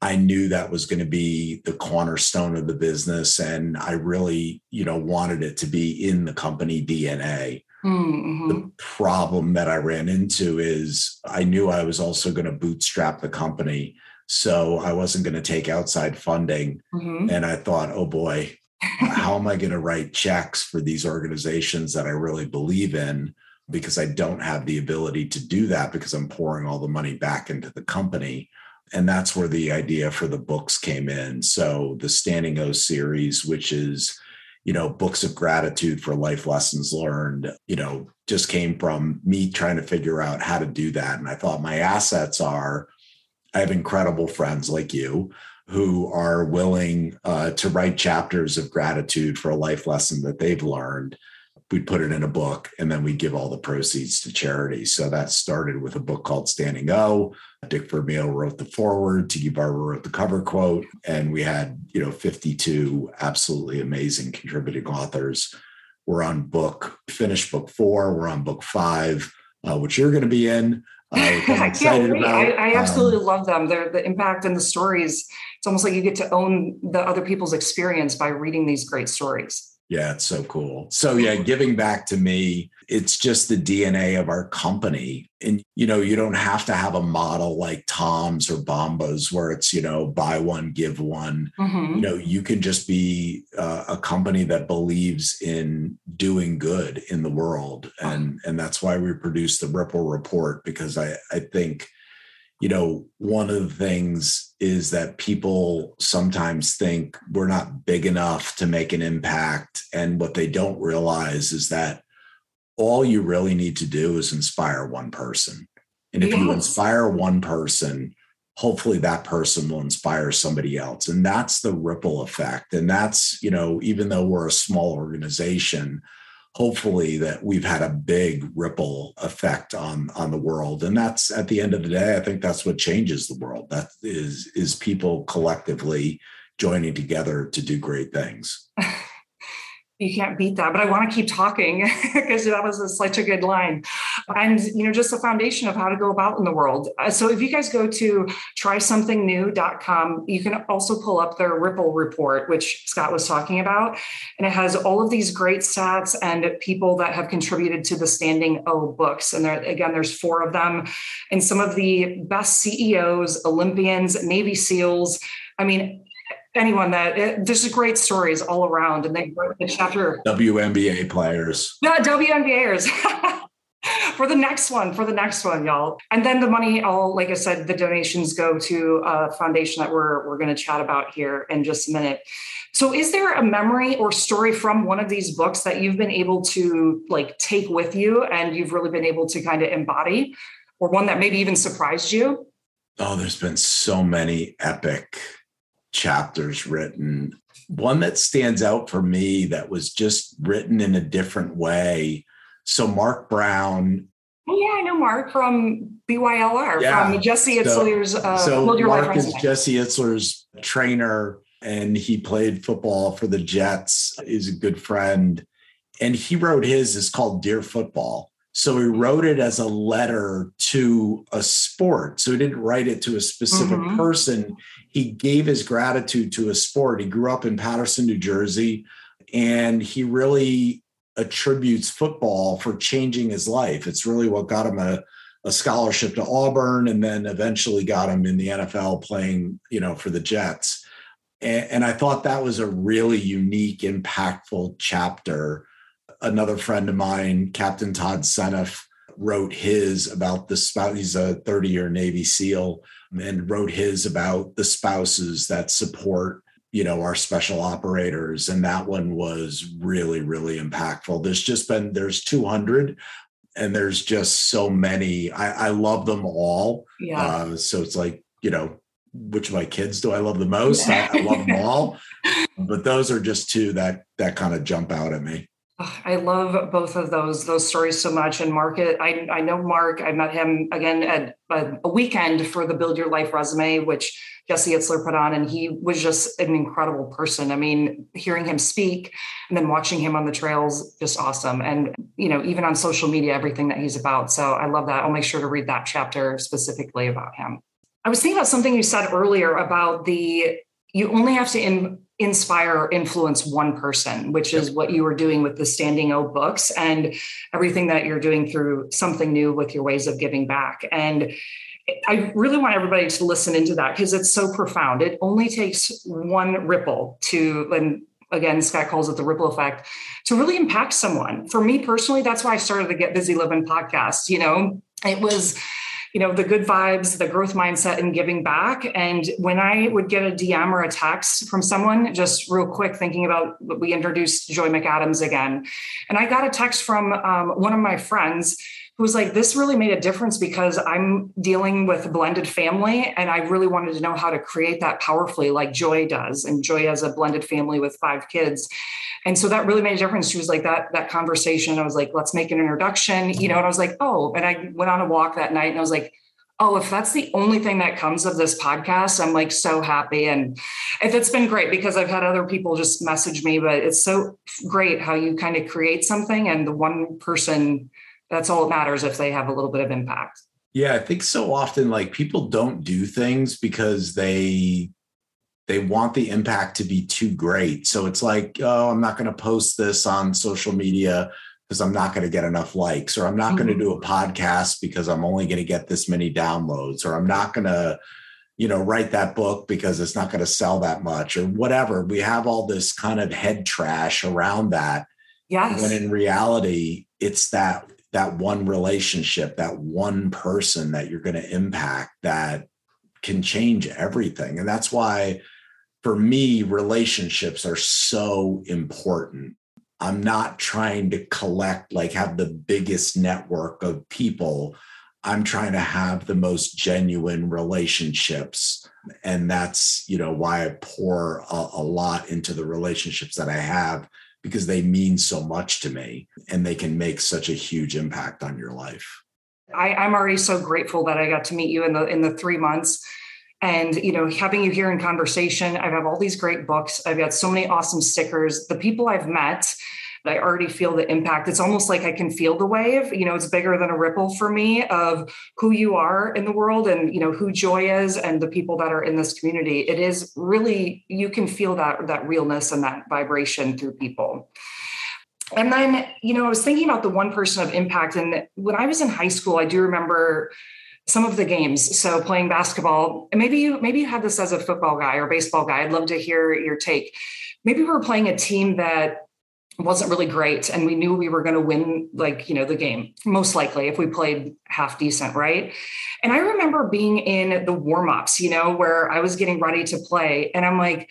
[0.00, 4.62] I knew that was going to be the cornerstone of the business and I really,
[4.70, 7.64] you know, wanted it to be in the company DNA.
[7.84, 8.48] Mm-hmm.
[8.48, 13.20] The problem that I ran into is I knew I was also going to bootstrap
[13.20, 13.96] the company.
[14.26, 16.82] So I wasn't going to take outside funding.
[16.92, 17.30] Mm-hmm.
[17.30, 21.92] And I thought, oh boy, how am I going to write checks for these organizations
[21.94, 23.34] that I really believe in?
[23.70, 27.14] Because I don't have the ability to do that because I'm pouring all the money
[27.14, 28.50] back into the company.
[28.92, 31.42] And that's where the idea for the books came in.
[31.42, 34.18] So the Standing O series, which is
[34.68, 39.50] you know, books of gratitude for life lessons learned, you know, just came from me
[39.50, 41.18] trying to figure out how to do that.
[41.18, 42.86] And I thought my assets are
[43.54, 45.30] I have incredible friends like you
[45.68, 50.62] who are willing uh, to write chapters of gratitude for a life lesson that they've
[50.62, 51.16] learned
[51.70, 54.84] we'd put it in a book and then we'd give all the proceeds to charity.
[54.84, 57.34] So that started with a book called Standing O.
[57.66, 62.00] Dick Vermeil wrote the foreword, Tiki Barber wrote the cover quote, and we had, you
[62.00, 65.54] know, 52 absolutely amazing contributing authors.
[66.06, 69.32] We're on book, finished book four, we're on book five,
[69.68, 70.84] uh, which you're going to be in.
[71.10, 71.18] Uh,
[71.48, 72.24] I can't wait.
[72.24, 73.66] I, I, absolutely um, love them.
[73.66, 75.26] They're the impact and the stories.
[75.58, 79.08] It's almost like you get to own the other people's experience by reading these great
[79.08, 79.76] stories.
[79.88, 80.86] Yeah, it's so cool.
[80.90, 85.30] So yeah, giving back to me, it's just the DNA of our company.
[85.42, 89.50] And you know, you don't have to have a model like Tom's or Bombas where
[89.50, 91.52] it's, you know, buy one, give one.
[91.58, 91.96] Mm-hmm.
[91.96, 97.22] You know, you can just be uh, a company that believes in doing good in
[97.22, 97.92] the world.
[98.00, 101.88] And and that's why we produce the Ripple report because I I think
[102.60, 108.56] you know, one of the things is that people sometimes think we're not big enough
[108.56, 109.84] to make an impact.
[109.94, 112.02] And what they don't realize is that
[112.78, 115.68] all you really need to do is inspire one person.
[116.12, 116.38] And if yes.
[116.38, 118.14] you inspire one person,
[118.56, 121.08] hopefully that person will inspire somebody else.
[121.08, 122.72] And that's the ripple effect.
[122.72, 126.00] And that's, you know, even though we're a small organization,
[126.54, 131.46] hopefully that we've had a big ripple effect on on the world and that's at
[131.46, 134.74] the end of the day i think that's what changes the world that is is
[134.74, 136.18] people collectively
[136.58, 138.68] joining together to do great things.
[139.98, 143.18] you can't beat that but i want to keep talking because that was a, such
[143.18, 143.84] a good line.
[144.34, 146.88] And you know just the foundation of how to go about in the world.
[146.98, 151.92] Uh, so if you guys go to trysomethingnew.com you can also pull up their ripple
[151.92, 153.98] report which scott was talking about.
[154.38, 158.06] And it has all of these great stats and people that have contributed to the
[158.06, 159.32] standing o books.
[159.32, 160.86] And there again there's four of them.
[161.30, 165.20] And some of the best ceos olympians navy seals.
[165.60, 166.04] I mean,
[166.54, 171.76] anyone that it, there's great stories all around and they wrote the chapter WNBA players.
[171.82, 172.88] Yeah, WNBAers.
[174.14, 175.98] for the next one, for the next one, y'all.
[176.10, 179.92] And then the money, all like I said, the donations go to a foundation that
[179.92, 182.20] we're we're going to chat about here in just a minute.
[182.74, 186.10] So, is there a memory or story from one of these books that you've been
[186.10, 190.34] able to like take with you and you've really been able to kind of embody,
[190.78, 192.46] or one that maybe even surprised you?
[192.98, 195.20] Oh, there's been so many epic
[195.92, 197.32] chapters written.
[197.68, 202.24] One that stands out for me that was just written in a different way.
[202.64, 204.08] So, Mark Brown.
[204.48, 207.10] Oh, yeah, I know Mark from BYLR, yeah.
[207.10, 208.12] from Jesse Itzler's.
[208.12, 214.18] So, uh, so Mark is Jesse Itzler's trainer, and he played football for the Jets,
[214.24, 215.44] is a good friend.
[216.00, 218.30] And he wrote his, is called Dear Football.
[218.58, 222.18] So he wrote it as a letter to a sport.
[222.18, 223.96] So he didn't write it to a specific mm-hmm.
[223.96, 224.56] person.
[224.88, 227.00] He gave his gratitude to a sport.
[227.00, 228.84] He grew up in Paterson, New Jersey,
[229.32, 230.82] and he really
[231.16, 233.86] attributes football for changing his life.
[233.86, 235.04] It's really what got him a,
[235.44, 239.94] a scholarship to Auburn and then eventually got him in the NFL playing, you know,
[239.94, 240.84] for the Jets.
[241.40, 245.67] And, and I thought that was a really unique, impactful chapter
[246.20, 248.84] another friend of mine, Captain Todd Seneff,
[249.16, 250.96] wrote his about the spouse.
[250.96, 252.82] He's a 30 year Navy SEAL
[253.20, 258.48] and wrote his about the spouses that support, you know, our special operators.
[258.48, 261.24] And that one was really, really impactful.
[261.24, 262.96] There's just been, there's 200
[263.56, 265.32] and there's just so many.
[265.32, 266.86] I, I love them all.
[267.00, 267.20] Yeah.
[267.20, 268.78] Uh, so it's like, you know,
[269.12, 270.88] which of my kids do I love the most?
[270.88, 271.98] I, I love them all.
[272.56, 275.48] But those are just two that that kind of jump out at me.
[275.78, 278.40] I love both of those those stories so much.
[278.40, 280.02] And Mark, I I know Mark.
[280.02, 284.20] I met him again at a, a, weekend for the Build Your Life resume, which
[284.48, 287.52] Jesse Itzler put on, and he was just an incredible person.
[287.52, 289.14] I mean, hearing him speak
[289.48, 291.60] and then watching him on the trails, just awesome.
[291.60, 294.32] And you know, even on social media, everything that he's about.
[294.32, 295.04] So I love that.
[295.04, 297.60] I'll make sure to read that chapter specifically about him.
[298.04, 300.58] I was thinking about something you said earlier about the
[300.92, 305.14] you only have to in, inspire or influence one person, which is what you were
[305.14, 307.14] doing with the Standing O books and
[307.54, 310.84] everything that you're doing through something new with your ways of giving back.
[310.90, 311.32] And
[312.06, 315.00] I really want everybody to listen into that because it's so profound.
[315.00, 318.02] It only takes one ripple to, and
[318.32, 319.86] again, Scott calls it the ripple effect,
[320.26, 321.48] to really impact someone.
[321.48, 324.28] For me personally, that's why I started the Get Busy Living podcast.
[324.28, 325.58] You know, it was
[326.18, 328.90] you know the good vibes the growth mindset and giving back.
[328.96, 332.96] And when i would get a dm or a text from someone just real quick
[332.96, 335.64] thinking about we introduced joy mcadams again.
[336.08, 338.56] And i got a text from um, one of my friends
[339.02, 343.30] was like, this really made a difference because I'm dealing with a blended family and
[343.30, 346.44] I really wanted to know how to create that powerfully, like Joy does.
[346.44, 348.68] And Joy has a blended family with five kids.
[349.24, 350.28] And so that really made a difference.
[350.28, 353.56] She was like, that, that conversation, I was like, let's make an introduction, you know,
[353.56, 355.80] and I was like, oh, and I went on a walk that night and I
[355.80, 356.12] was like,
[356.60, 360.26] oh, if that's the only thing that comes of this podcast, I'm like so happy.
[360.26, 360.58] And
[361.00, 364.36] if it's been great because I've had other people just message me, but it's so
[364.66, 367.90] great how you kind of create something and the one person
[368.30, 370.40] that's all that matters if they have a little bit of impact.
[370.72, 374.90] Yeah, I think so often like people don't do things because they
[375.66, 377.86] they want the impact to be too great.
[377.86, 381.30] So it's like, oh, I'm not going to post this on social media
[381.68, 383.66] because I'm not going to get enough likes, or I'm not mm-hmm.
[383.66, 387.14] going to do a podcast because I'm only going to get this many downloads, or
[387.14, 387.98] I'm not going to,
[388.56, 392.02] you know, write that book because it's not going to sell that much, or whatever.
[392.02, 395.06] We have all this kind of head trash around that.
[395.50, 395.82] Yes.
[395.82, 401.54] When in reality, it's that that one relationship, that one person that you're going to
[401.54, 402.68] impact that
[403.22, 404.58] can change everything.
[404.58, 405.42] And that's why,
[406.02, 409.56] for me, relationships are so important.
[410.00, 414.76] I'm not trying to collect, like, have the biggest network of people.
[415.24, 418.88] I'm trying to have the most genuine relationships.
[419.24, 423.56] And that's, you know, why I pour a, a lot into the relationships that I
[423.56, 424.08] have
[424.48, 428.42] because they mean so much to me and they can make such a huge impact
[428.42, 429.22] on your life.
[429.74, 432.36] I, I'm already so grateful that I got to meet you in the in the
[432.36, 433.04] three months.
[433.60, 437.02] And you know having you here in conversation i have all these great books.
[437.04, 438.66] I've got so many awesome stickers.
[438.68, 439.66] The people i've met
[440.24, 441.48] I already feel the impact.
[441.48, 443.12] It's almost like I can feel the wave.
[443.12, 446.52] You know, it's bigger than a ripple for me of who you are in the
[446.52, 449.80] world and, you know, who Joy is and the people that are in this community.
[449.80, 454.50] It is really, you can feel that, that realness and that vibration through people.
[455.56, 458.16] And then, you know, I was thinking about the one person of impact.
[458.16, 460.50] And when I was in high school, I do remember
[461.08, 464.52] some of the games so playing basketball and maybe you maybe you had this as
[464.52, 467.16] a football guy or baseball guy i'd love to hear your take
[467.64, 469.27] maybe we are playing a team that
[469.78, 472.74] wasn't really great and we knew we were going to win like you know the
[472.74, 475.72] game most likely if we played half decent right?
[476.22, 479.98] And i remember being in the warm-ups you know where i was getting ready to
[479.98, 481.08] play and i'm like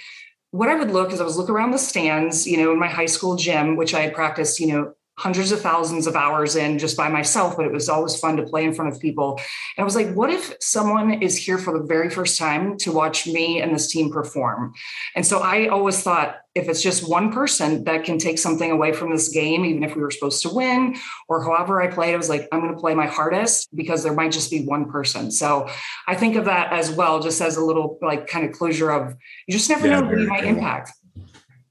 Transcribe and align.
what 0.51 0.67
i 0.67 0.75
would 0.75 0.91
look 0.91 1.13
is 1.13 1.21
i 1.21 1.23
was 1.23 1.37
look 1.37 1.49
around 1.49 1.71
the 1.71 1.77
stands 1.77 2.45
you 2.45 2.57
know 2.57 2.73
in 2.73 2.79
my 2.79 2.89
high 2.89 3.05
school 3.05 3.37
gym 3.37 3.77
which 3.77 3.93
i 3.93 4.01
had 4.01 4.13
practiced 4.13 4.59
you 4.59 4.67
know 4.67 4.93
hundreds 5.17 5.51
of 5.51 5.59
thousands 5.59 6.05
of 6.05 6.15
hours 6.15 6.55
in 6.55 6.77
just 6.77 6.95
by 6.95 7.09
myself, 7.09 7.57
but 7.57 7.65
it 7.65 7.71
was 7.71 7.89
always 7.89 8.19
fun 8.19 8.37
to 8.37 8.43
play 8.43 8.63
in 8.63 8.73
front 8.73 8.93
of 8.93 8.99
people. 8.99 9.39
And 9.75 9.81
I 9.81 9.83
was 9.83 9.95
like, 9.95 10.13
what 10.13 10.29
if 10.29 10.55
someone 10.61 11.23
is 11.23 11.35
here 11.35 11.57
for 11.57 11.77
the 11.77 11.83
very 11.85 12.09
first 12.09 12.37
time 12.37 12.77
to 12.79 12.91
watch 12.91 13.25
me 13.25 13.59
and 13.59 13.73
this 13.73 13.91
team 13.91 14.11
perform? 14.11 14.73
And 15.15 15.25
so 15.25 15.39
I 15.39 15.67
always 15.67 16.01
thought, 16.03 16.37
if 16.53 16.69
it's 16.69 16.81
just 16.81 17.07
one 17.07 17.31
person 17.31 17.83
that 17.83 18.03
can 18.03 18.17
take 18.17 18.37
something 18.37 18.71
away 18.71 18.93
from 18.93 19.11
this 19.11 19.29
game, 19.29 19.65
even 19.65 19.83
if 19.83 19.95
we 19.95 20.01
were 20.01 20.11
supposed 20.11 20.41
to 20.43 20.49
win 20.49 20.95
or 21.27 21.43
however 21.43 21.81
I 21.81 21.87
played, 21.87 22.13
I 22.13 22.17
was 22.17 22.29
like, 22.29 22.47
I'm 22.51 22.61
going 22.61 22.73
to 22.73 22.79
play 22.79 22.93
my 22.95 23.07
hardest 23.07 23.69
because 23.75 24.03
there 24.03 24.13
might 24.13 24.31
just 24.31 24.51
be 24.51 24.65
one 24.65 24.89
person. 24.89 25.31
So 25.31 25.67
I 26.07 26.15
think 26.15 26.35
of 26.35 26.45
that 26.45 26.73
as 26.73 26.91
well, 26.91 27.19
just 27.19 27.41
as 27.41 27.57
a 27.57 27.63
little 27.63 27.97
like 28.01 28.27
kind 28.27 28.45
of 28.45 28.51
closure 28.53 28.91
of 28.91 29.15
you 29.47 29.53
just 29.53 29.69
never 29.69 29.87
yeah, 29.87 29.99
know 29.99 30.07
who 30.07 30.21
you 30.21 30.27
might 30.27 30.45
impact. 30.45 30.91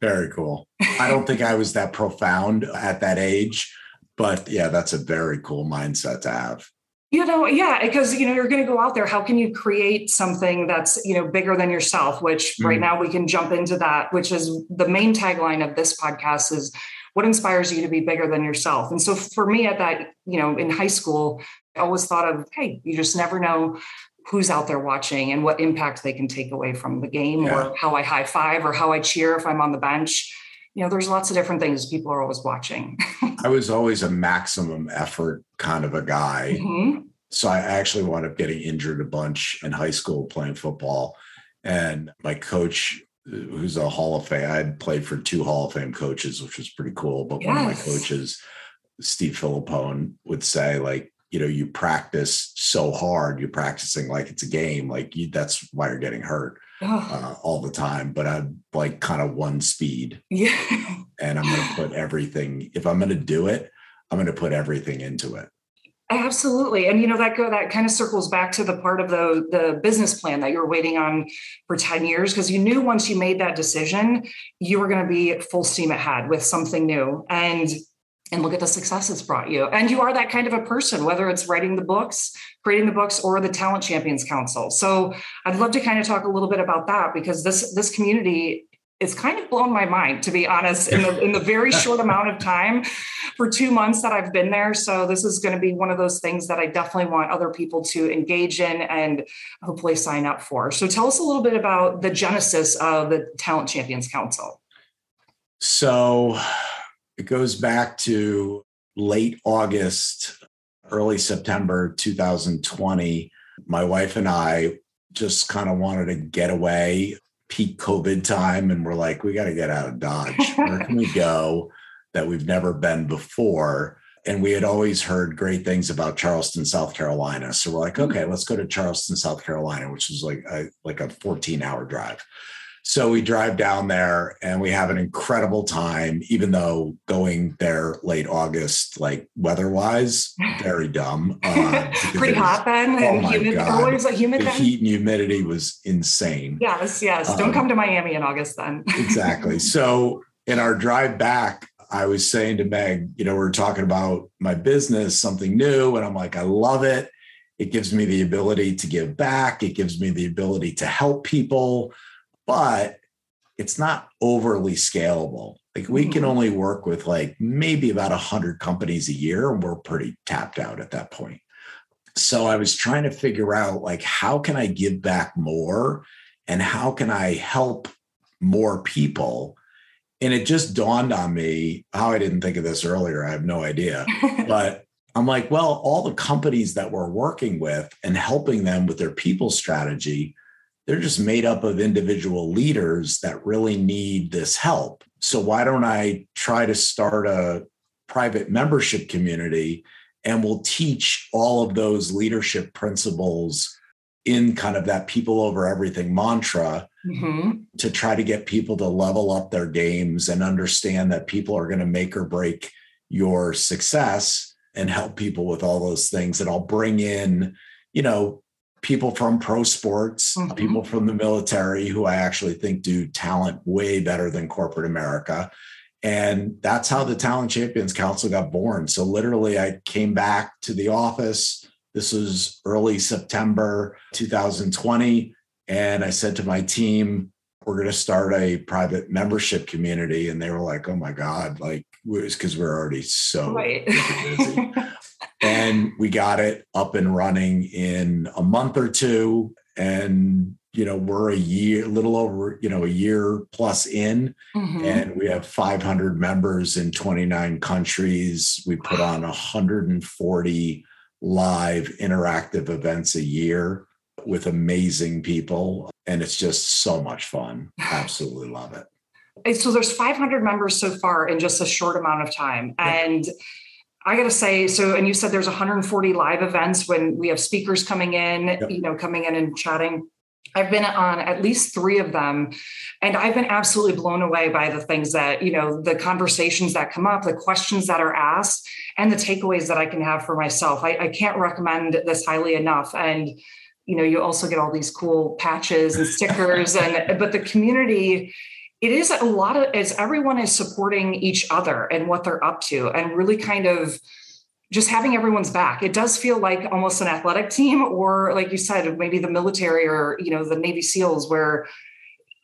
Very 0.00 0.28
cool. 0.30 0.68
I 1.00 1.08
don't 1.08 1.26
think 1.26 1.40
I 1.40 1.54
was 1.54 1.72
that 1.72 1.92
profound 1.92 2.64
at 2.64 3.00
that 3.00 3.18
age, 3.18 3.74
but 4.16 4.48
yeah, 4.48 4.68
that's 4.68 4.92
a 4.92 4.98
very 4.98 5.38
cool 5.38 5.64
mindset 5.64 6.22
to 6.22 6.30
have. 6.30 6.66
You 7.12 7.24
know, 7.24 7.46
yeah, 7.46 7.80
because 7.82 8.14
you 8.14 8.26
know 8.26 8.34
you're 8.34 8.48
going 8.48 8.66
to 8.66 8.70
go 8.70 8.80
out 8.80 8.94
there. 8.94 9.06
How 9.06 9.22
can 9.22 9.38
you 9.38 9.54
create 9.54 10.10
something 10.10 10.66
that's 10.66 11.00
you 11.04 11.14
know 11.14 11.28
bigger 11.28 11.56
than 11.56 11.70
yourself? 11.70 12.20
Which 12.20 12.56
mm 12.60 12.66
right 12.66 12.80
now 12.80 13.00
we 13.00 13.08
can 13.08 13.28
jump 13.28 13.52
into 13.52 13.78
that. 13.78 14.12
Which 14.12 14.32
is 14.32 14.50
the 14.68 14.88
main 14.88 15.14
tagline 15.14 15.66
of 15.66 15.76
this 15.76 15.98
podcast 15.98 16.52
is 16.52 16.74
what 17.14 17.24
inspires 17.24 17.72
you 17.72 17.80
to 17.82 17.88
be 17.88 18.00
bigger 18.00 18.28
than 18.28 18.44
yourself. 18.44 18.90
And 18.90 19.00
so 19.00 19.14
for 19.14 19.46
me, 19.46 19.66
at 19.66 19.78
that 19.78 20.08
you 20.26 20.38
know 20.38 20.58
in 20.58 20.68
high 20.68 20.88
school, 20.88 21.40
I 21.76 21.80
always 21.80 22.06
thought 22.06 22.28
of 22.28 22.48
hey, 22.52 22.80
you 22.82 22.96
just 22.96 23.16
never 23.16 23.38
know 23.38 23.78
who's 24.28 24.50
out 24.50 24.66
there 24.66 24.78
watching 24.78 25.32
and 25.32 25.44
what 25.44 25.60
impact 25.60 26.02
they 26.02 26.12
can 26.12 26.26
take 26.26 26.50
away 26.50 26.74
from 26.74 27.00
the 27.00 27.06
game 27.06 27.44
yeah. 27.44 27.68
or 27.68 27.76
how 27.76 27.94
I 27.94 28.02
high 28.02 28.24
five 28.24 28.64
or 28.64 28.72
how 28.72 28.92
I 28.92 29.00
cheer 29.00 29.36
if 29.36 29.46
I'm 29.46 29.60
on 29.60 29.72
the 29.72 29.78
bench. 29.78 30.34
You 30.74 30.82
know, 30.82 30.90
there's 30.90 31.08
lots 31.08 31.30
of 31.30 31.36
different 31.36 31.60
things 31.60 31.86
people 31.86 32.12
are 32.12 32.20
always 32.20 32.42
watching. 32.44 32.98
I 33.44 33.48
was 33.48 33.70
always 33.70 34.02
a 34.02 34.10
maximum 34.10 34.90
effort 34.92 35.44
kind 35.58 35.84
of 35.84 35.94
a 35.94 36.02
guy. 36.02 36.58
Mm-hmm. 36.60 37.02
So 37.30 37.48
I 37.48 37.58
actually 37.58 38.04
wound 38.04 38.26
up 38.26 38.36
getting 38.36 38.60
injured 38.60 39.00
a 39.00 39.04
bunch 39.04 39.60
in 39.62 39.72
high 39.72 39.90
school 39.90 40.24
playing 40.26 40.54
football. 40.54 41.16
And 41.64 42.10
my 42.22 42.34
coach, 42.34 43.02
who's 43.24 43.76
a 43.76 43.88
Hall 43.88 44.16
of 44.16 44.28
Fame, 44.28 44.50
I 44.50 44.56
had 44.56 44.80
played 44.80 45.04
for 45.04 45.16
two 45.16 45.44
Hall 45.44 45.66
of 45.66 45.72
Fame 45.72 45.92
coaches, 45.92 46.42
which 46.42 46.58
was 46.58 46.70
pretty 46.70 46.92
cool. 46.94 47.24
But 47.24 47.42
yes. 47.42 47.48
one 47.48 47.58
of 47.58 47.64
my 47.64 47.74
coaches, 47.74 48.40
Steve 49.00 49.38
Philippone, 49.38 50.14
would 50.24 50.44
say, 50.44 50.78
like, 50.78 51.12
you 51.30 51.40
know 51.40 51.46
you 51.46 51.66
practice 51.66 52.52
so 52.54 52.90
hard 52.92 53.40
you're 53.40 53.48
practicing 53.48 54.08
like 54.08 54.28
it's 54.28 54.42
a 54.42 54.48
game 54.48 54.88
like 54.88 55.16
you, 55.16 55.28
that's 55.30 55.68
why 55.72 55.88
you're 55.88 55.98
getting 55.98 56.22
hurt 56.22 56.58
uh, 56.82 57.34
all 57.42 57.60
the 57.60 57.70
time 57.70 58.12
but 58.12 58.26
i'm 58.26 58.62
like 58.74 59.00
kind 59.00 59.22
of 59.22 59.34
one 59.34 59.60
speed. 59.60 60.22
Yeah. 60.30 60.56
And 61.20 61.38
i'm 61.38 61.44
going 61.44 61.68
to 61.68 61.74
put 61.74 61.92
everything 61.92 62.70
if 62.74 62.86
i'm 62.86 62.98
going 62.98 63.08
to 63.10 63.14
do 63.14 63.48
it 63.48 63.70
i'm 64.10 64.18
going 64.18 64.26
to 64.26 64.32
put 64.32 64.52
everything 64.52 65.00
into 65.00 65.34
it. 65.36 65.48
Absolutely 66.08 66.86
and 66.86 67.00
you 67.00 67.08
know 67.08 67.16
that 67.16 67.36
go 67.36 67.50
that 67.50 67.70
kind 67.70 67.84
of 67.84 67.90
circles 67.90 68.28
back 68.28 68.52
to 68.52 68.62
the 68.62 68.76
part 68.78 69.00
of 69.00 69.10
the 69.10 69.46
the 69.50 69.80
business 69.82 70.20
plan 70.20 70.38
that 70.40 70.52
you 70.52 70.58
were 70.58 70.68
waiting 70.68 70.96
on 70.96 71.26
for 71.66 71.76
10 71.76 72.06
years 72.06 72.32
because 72.32 72.48
you 72.48 72.60
knew 72.60 72.80
once 72.80 73.10
you 73.10 73.18
made 73.18 73.40
that 73.40 73.56
decision 73.56 74.22
you 74.60 74.78
were 74.78 74.86
going 74.86 75.02
to 75.02 75.08
be 75.08 75.36
full 75.40 75.64
steam 75.64 75.90
ahead 75.90 76.28
with 76.28 76.44
something 76.44 76.86
new 76.86 77.24
and 77.28 77.70
and 78.32 78.42
look 78.42 78.52
at 78.52 78.60
the 78.60 78.66
success 78.66 79.08
it's 79.08 79.22
brought 79.22 79.50
you. 79.50 79.66
And 79.66 79.90
you 79.90 80.00
are 80.00 80.12
that 80.12 80.30
kind 80.30 80.46
of 80.46 80.52
a 80.52 80.62
person, 80.62 81.04
whether 81.04 81.28
it's 81.30 81.46
writing 81.48 81.76
the 81.76 81.84
books, 81.84 82.32
creating 82.64 82.86
the 82.86 82.92
books, 82.92 83.20
or 83.20 83.40
the 83.40 83.48
Talent 83.48 83.84
Champions 83.84 84.24
Council. 84.24 84.70
So 84.70 85.14
I'd 85.44 85.56
love 85.56 85.70
to 85.72 85.80
kind 85.80 85.98
of 85.98 86.06
talk 86.06 86.24
a 86.24 86.28
little 86.28 86.48
bit 86.48 86.60
about 86.60 86.86
that 86.88 87.14
because 87.14 87.44
this 87.44 87.74
this 87.74 87.94
community 87.94 88.66
is 88.98 89.14
kind 89.14 89.38
of 89.38 89.50
blown 89.50 89.70
my 89.72 89.84
mind, 89.84 90.22
to 90.22 90.30
be 90.30 90.46
honest, 90.46 90.88
in 90.88 91.02
the 91.02 91.20
in 91.20 91.32
the 91.32 91.40
very 91.40 91.70
short 91.82 92.00
amount 92.00 92.30
of 92.30 92.38
time 92.38 92.82
for 93.36 93.48
two 93.48 93.70
months 93.70 94.02
that 94.02 94.12
I've 94.12 94.32
been 94.32 94.50
there. 94.50 94.74
So 94.74 95.06
this 95.06 95.24
is 95.24 95.38
going 95.38 95.54
to 95.54 95.60
be 95.60 95.74
one 95.74 95.90
of 95.90 95.98
those 95.98 96.18
things 96.18 96.48
that 96.48 96.58
I 96.58 96.66
definitely 96.66 97.12
want 97.12 97.30
other 97.30 97.50
people 97.50 97.82
to 97.84 98.10
engage 98.10 98.60
in 98.60 98.82
and 98.82 99.24
hopefully 99.62 99.94
sign 99.94 100.26
up 100.26 100.40
for. 100.40 100.72
So 100.72 100.86
tell 100.86 101.06
us 101.06 101.18
a 101.18 101.22
little 101.22 101.42
bit 101.42 101.54
about 101.54 102.02
the 102.02 102.10
genesis 102.10 102.74
of 102.76 103.10
the 103.10 103.30
Talent 103.38 103.68
Champions 103.68 104.08
Council. 104.08 104.60
So 105.60 106.40
it 107.18 107.26
goes 107.26 107.54
back 107.54 107.96
to 107.98 108.64
late 108.96 109.40
August, 109.44 110.44
early 110.90 111.18
September 111.18 111.94
2020. 111.96 113.30
My 113.66 113.84
wife 113.84 114.16
and 114.16 114.28
I 114.28 114.78
just 115.12 115.48
kind 115.48 115.68
of 115.68 115.78
wanted 115.78 116.06
to 116.06 116.14
get 116.16 116.50
away, 116.50 117.18
peak 117.48 117.78
COVID 117.78 118.22
time, 118.22 118.70
and 118.70 118.84
we're 118.84 118.94
like, 118.94 119.24
we 119.24 119.32
got 119.32 119.44
to 119.44 119.54
get 119.54 119.70
out 119.70 119.88
of 119.88 119.98
Dodge. 119.98 120.52
Where 120.56 120.84
can 120.84 120.96
we 120.96 121.10
go 121.14 121.70
that 122.12 122.26
we've 122.26 122.46
never 122.46 122.72
been 122.72 123.06
before? 123.06 123.98
And 124.26 124.42
we 124.42 124.50
had 124.50 124.64
always 124.64 125.02
heard 125.02 125.36
great 125.36 125.64
things 125.64 125.88
about 125.88 126.16
Charleston, 126.16 126.64
South 126.64 126.94
Carolina. 126.94 127.52
So 127.52 127.70
we're 127.70 127.80
like, 127.80 127.96
hmm. 127.96 128.02
okay, 128.02 128.24
let's 128.24 128.44
go 128.44 128.56
to 128.56 128.66
Charleston, 128.66 129.16
South 129.16 129.44
Carolina, 129.44 129.90
which 129.90 130.10
is 130.10 130.22
like 130.22 130.44
a, 130.50 130.66
like 130.84 131.00
a 131.00 131.08
14 131.08 131.62
hour 131.62 131.84
drive. 131.84 132.22
So 132.88 133.10
we 133.10 133.20
drive 133.20 133.56
down 133.56 133.88
there 133.88 134.36
and 134.42 134.60
we 134.60 134.70
have 134.70 134.90
an 134.90 134.96
incredible 134.96 135.64
time, 135.64 136.20
even 136.28 136.52
though 136.52 136.96
going 137.06 137.56
there 137.58 137.96
late 138.04 138.28
August, 138.28 139.00
like 139.00 139.28
weather 139.34 139.68
wise, 139.68 140.32
very 140.62 140.86
dumb. 140.86 141.40
Uh, 141.42 141.90
Pretty 142.14 142.34
hot 142.34 142.64
then. 142.64 143.02
Oh 143.02 143.20
my 143.20 143.32
humid, 143.32 143.54
God. 143.56 143.82
Always 143.82 144.04
like 144.04 144.14
humid 144.14 144.42
the 144.42 144.44
then? 144.44 144.62
heat 144.62 144.78
and 144.78 144.86
humidity 144.86 145.42
was 145.42 145.80
insane. 145.84 146.58
Yes, 146.60 147.02
yes. 147.02 147.28
Um, 147.28 147.38
Don't 147.38 147.52
come 147.52 147.68
to 147.68 147.74
Miami 147.74 148.14
in 148.14 148.22
August 148.22 148.56
then. 148.56 148.84
exactly. 148.96 149.58
So 149.58 150.22
in 150.46 150.60
our 150.60 150.76
drive 150.76 151.18
back, 151.18 151.68
I 151.90 152.06
was 152.06 152.30
saying 152.30 152.58
to 152.58 152.64
Meg, 152.64 153.10
you 153.16 153.24
know, 153.24 153.34
we 153.34 153.40
are 153.40 153.50
talking 153.50 153.82
about 153.82 154.30
my 154.38 154.54
business, 154.54 155.18
something 155.18 155.56
new. 155.56 155.96
And 155.96 156.06
I'm 156.06 156.14
like, 156.14 156.36
I 156.36 156.42
love 156.42 156.84
it. 156.84 157.10
It 157.58 157.72
gives 157.72 157.92
me 157.92 158.04
the 158.04 158.22
ability 158.22 158.76
to 158.76 158.86
give 158.86 159.16
back. 159.16 159.64
It 159.64 159.74
gives 159.74 160.00
me 160.00 160.10
the 160.10 160.26
ability 160.26 160.74
to 160.74 160.86
help 160.86 161.24
people 161.24 161.92
but 162.46 163.00
it's 163.58 163.78
not 163.78 164.08
overly 164.20 164.72
scalable. 164.74 165.56
Like 165.74 165.88
we 165.88 166.04
can 166.04 166.22
mm-hmm. 166.22 166.30
only 166.30 166.50
work 166.50 166.86
with 166.86 167.06
like 167.06 167.36
maybe 167.38 167.90
about 167.90 168.10
100 168.10 168.60
companies 168.60 169.08
a 169.08 169.12
year 169.12 169.50
and 169.50 169.62
we're 169.62 169.76
pretty 169.76 170.16
tapped 170.26 170.58
out 170.58 170.80
at 170.80 170.90
that 170.92 171.10
point. 171.10 171.40
So 172.16 172.46
I 172.46 172.56
was 172.56 172.74
trying 172.74 173.02
to 173.02 173.10
figure 173.10 173.54
out 173.54 173.82
like 173.82 174.02
how 174.02 174.38
can 174.38 174.56
I 174.56 174.66
give 174.66 175.02
back 175.02 175.36
more 175.36 176.04
and 176.46 176.62
how 176.62 176.92
can 176.92 177.10
I 177.10 177.34
help 177.34 177.88
more 178.40 178.82
people? 178.82 179.56
And 180.20 180.32
it 180.32 180.46
just 180.46 180.74
dawned 180.74 181.12
on 181.12 181.34
me 181.34 181.84
how 181.92 182.12
I 182.12 182.18
didn't 182.18 182.40
think 182.40 182.56
of 182.56 182.64
this 182.64 182.84
earlier. 182.84 183.24
I 183.24 183.32
have 183.32 183.44
no 183.44 183.62
idea. 183.62 184.06
but 184.48 184.84
I'm 185.14 185.26
like, 185.26 185.50
well, 185.50 185.80
all 185.82 186.02
the 186.02 186.14
companies 186.14 186.74
that 186.74 186.90
we're 186.90 187.08
working 187.08 187.58
with 187.58 187.90
and 188.02 188.16
helping 188.16 188.64
them 188.64 188.86
with 188.86 188.98
their 188.98 189.10
people 189.10 189.50
strategy 189.50 190.34
they're 190.86 191.00
just 191.00 191.20
made 191.20 191.44
up 191.44 191.64
of 191.64 191.80
individual 191.80 192.52
leaders 192.52 193.20
that 193.20 193.44
really 193.44 193.76
need 193.76 194.30
this 194.30 194.56
help. 194.56 195.02
So 195.20 195.40
why 195.40 195.64
don't 195.64 195.84
I 195.84 196.26
try 196.34 196.66
to 196.66 196.74
start 196.74 197.26
a 197.26 197.66
private 198.08 198.50
membership 198.50 199.08
community 199.08 199.84
and 200.24 200.42
we'll 200.42 200.60
teach 200.60 201.28
all 201.32 201.62
of 201.62 201.74
those 201.74 202.12
leadership 202.12 202.72
principles 202.72 203.76
in 204.24 204.56
kind 204.56 204.76
of 204.76 204.84
that 204.86 205.06
people 205.06 205.40
over 205.40 205.66
everything 205.68 206.12
mantra 206.12 206.88
mm-hmm. 207.06 207.52
to 207.78 207.90
try 207.90 208.16
to 208.16 208.24
get 208.24 208.44
people 208.44 208.76
to 208.76 208.86
level 208.86 209.30
up 209.30 209.50
their 209.50 209.66
games 209.66 210.28
and 210.28 210.42
understand 210.42 211.12
that 211.12 211.28
people 211.28 211.56
are 211.56 211.68
going 211.68 211.78
to 211.78 211.86
make 211.86 212.16
or 212.16 212.24
break 212.24 212.72
your 213.08 213.54
success 213.54 214.54
and 214.74 214.90
help 214.90 215.16
people 215.16 215.46
with 215.46 215.62
all 215.62 215.80
those 215.80 216.10
things. 216.10 216.40
And 216.40 216.50
I'll 216.50 216.60
bring 216.60 216.98
in, 216.98 217.56
you 217.92 218.02
know, 218.02 218.42
people 218.86 219.10
from 219.10 219.40
pro 219.40 219.64
sports, 219.64 220.36
mm-hmm. 220.36 220.54
people 220.54 220.84
from 220.84 221.06
the 221.06 221.12
military 221.12 221.88
who 221.88 222.04
I 222.04 222.14
actually 222.14 222.54
think 222.54 222.82
do 222.82 223.08
talent 223.08 223.60
way 223.64 224.00
better 224.00 224.30
than 224.30 224.48
corporate 224.48 224.86
America. 224.86 225.50
And 226.04 226.58
that's 226.60 226.88
how 226.88 227.02
the 227.02 227.16
Talent 227.16 227.50
Champions 227.50 227.92
Council 227.92 228.30
got 228.30 228.52
born. 228.52 228.86
So 228.86 229.02
literally, 229.02 229.58
I 229.58 229.80
came 229.84 230.14
back 230.14 230.52
to 230.62 230.72
the 230.72 230.86
office. 230.86 231.66
This 231.94 232.12
was 232.12 232.60
early 232.64 233.00
September 233.00 233.98
2020. 234.12 235.34
And 235.66 236.04
I 236.04 236.10
said 236.10 236.36
to 236.36 236.46
my 236.46 236.60
team, 236.60 237.32
we're 237.64 237.74
going 237.74 237.86
to 237.86 237.92
start 237.92 238.34
a 238.34 238.58
private 238.58 239.10
membership 239.10 239.66
community. 239.66 240.28
And 240.28 240.40
they 240.40 240.52
were 240.52 240.60
like, 240.60 240.88
oh 240.88 240.94
my 240.94 241.10
God, 241.10 241.58
like, 241.58 241.84
it's 242.04 242.36
because 242.36 242.56
we're 242.56 242.78
already 242.78 243.02
so 243.02 243.52
right. 243.52 243.84
busy. 243.84 244.72
and 245.46 245.92
we 245.98 246.08
got 246.08 246.40
it 246.40 246.66
up 246.74 246.94
and 246.94 247.14
running 247.14 247.64
in 247.64 248.28
a 248.36 248.42
month 248.42 248.76
or 248.76 248.88
two. 248.88 249.54
And 249.76 250.56
you 250.72 250.84
know 250.84 250.96
we're 250.96 251.30
a 251.30 251.36
year 251.36 251.86
a 251.86 251.88
little 251.88 252.16
over 252.16 252.58
you 252.60 252.68
know 252.68 252.84
a 252.84 252.88
year 252.88 253.42
plus 253.52 253.86
in. 253.86 254.34
Mm-hmm. 254.54 254.84
and 254.84 255.16
we 255.16 255.26
have 255.26 255.46
500 255.46 256.20
members 256.20 256.76
in 256.76 256.90
29 256.90 257.60
countries. 257.60 258.62
We 258.66 258.76
put 258.76 259.00
on 259.00 259.22
140 259.22 260.84
live 261.22 261.88
interactive 262.00 262.68
events 262.68 263.14
a 263.14 263.22
year 263.22 263.86
with 264.26 264.46
amazing 264.46 265.22
people. 265.22 265.90
And 266.06 266.22
it's 266.22 266.36
just 266.36 266.82
so 266.82 267.02
much 267.02 267.26
fun. 267.26 267.70
Absolutely 267.80 268.48
love 268.48 268.74
it. 268.74 269.56
So 269.56 269.70
there's 269.70 269.92
500 269.92 270.42
members 270.42 270.80
so 270.80 270.96
far 270.96 271.28
in 271.28 271.38
just 271.38 271.60
a 271.60 271.66
short 271.66 271.96
amount 271.96 272.26
of 272.26 272.34
time. 272.34 272.74
And 272.78 273.26
I 274.06 274.16
got 274.16 274.22
to 274.22 274.30
say, 274.30 274.68
so, 274.68 274.94
and 274.94 275.06
you 275.08 275.12
said 275.12 275.32
there's 275.32 275.48
140 275.48 276.12
live 276.12 276.40
events 276.40 276.88
when 276.88 277.16
we 277.18 277.26
have 277.28 277.40
speakers 277.40 277.82
coming 277.82 278.14
in, 278.14 278.46
yep. 278.46 278.70
you 278.70 278.80
know, 278.80 278.94
coming 278.94 279.24
in 279.24 279.34
and 279.34 279.56
chatting. 279.56 280.08
I've 280.54 280.70
been 280.70 280.84
on 280.84 281.18
at 281.18 281.42
least 281.42 281.74
three 281.74 281.98
of 281.98 282.12
them, 282.12 282.50
and 283.02 283.16
I've 283.16 283.34
been 283.34 283.46
absolutely 283.46 283.96
blown 283.96 284.22
away 284.22 284.48
by 284.48 284.70
the 284.70 284.80
things 284.80 285.12
that, 285.12 285.42
you 285.42 285.50
know, 285.50 285.82
the 285.82 285.96
conversations 285.96 286.72
that 286.74 286.92
come 286.92 287.04
up, 287.04 287.24
the 287.24 287.34
questions 287.34 287.88
that 287.88 288.00
are 288.00 288.14
asked, 288.14 288.66
and 288.96 289.10
the 289.10 289.16
takeaways 289.16 289.66
that 289.66 289.76
I 289.76 289.86
can 289.86 290.00
have 290.00 290.24
for 290.24 290.36
myself. 290.36 290.84
I, 290.84 290.96
I 290.96 291.08
can't 291.08 291.36
recommend 291.36 292.00
this 292.06 292.24
highly 292.24 292.54
enough. 292.54 292.94
And, 292.94 293.28
you 293.86 293.96
know, 293.96 294.04
you 294.04 294.22
also 294.22 294.48
get 294.48 294.60
all 294.60 294.72
these 294.72 294.90
cool 294.90 295.34
patches 295.40 295.96
and 295.96 296.06
stickers, 296.06 296.76
and 296.76 297.18
but 297.18 297.32
the 297.32 297.40
community 297.40 298.32
it 298.80 298.92
is 298.92 299.10
a 299.10 299.24
lot 299.24 299.56
of 299.56 299.64
as 299.74 299.92
everyone 299.98 300.38
is 300.38 300.52
supporting 300.52 301.14
each 301.14 301.46
other 301.50 301.84
and 301.84 302.08
what 302.08 302.24
they're 302.24 302.42
up 302.44 302.60
to 302.60 302.90
and 302.90 303.16
really 303.16 303.36
kind 303.36 303.66
of 303.66 303.98
just 304.72 304.88
having 304.88 305.14
everyone's 305.14 305.50
back 305.50 305.82
it 305.82 305.92
does 305.92 306.16
feel 306.16 306.38
like 306.38 306.70
almost 306.72 307.00
an 307.00 307.06
athletic 307.06 307.50
team 307.50 307.82
or 307.82 308.32
like 308.34 308.50
you 308.50 308.58
said 308.58 308.98
maybe 308.98 309.18
the 309.18 309.30
military 309.30 309.86
or 309.86 310.16
you 310.20 310.30
know 310.30 310.44
the 310.44 310.56
navy 310.56 310.82
seals 310.82 311.30
where 311.30 311.66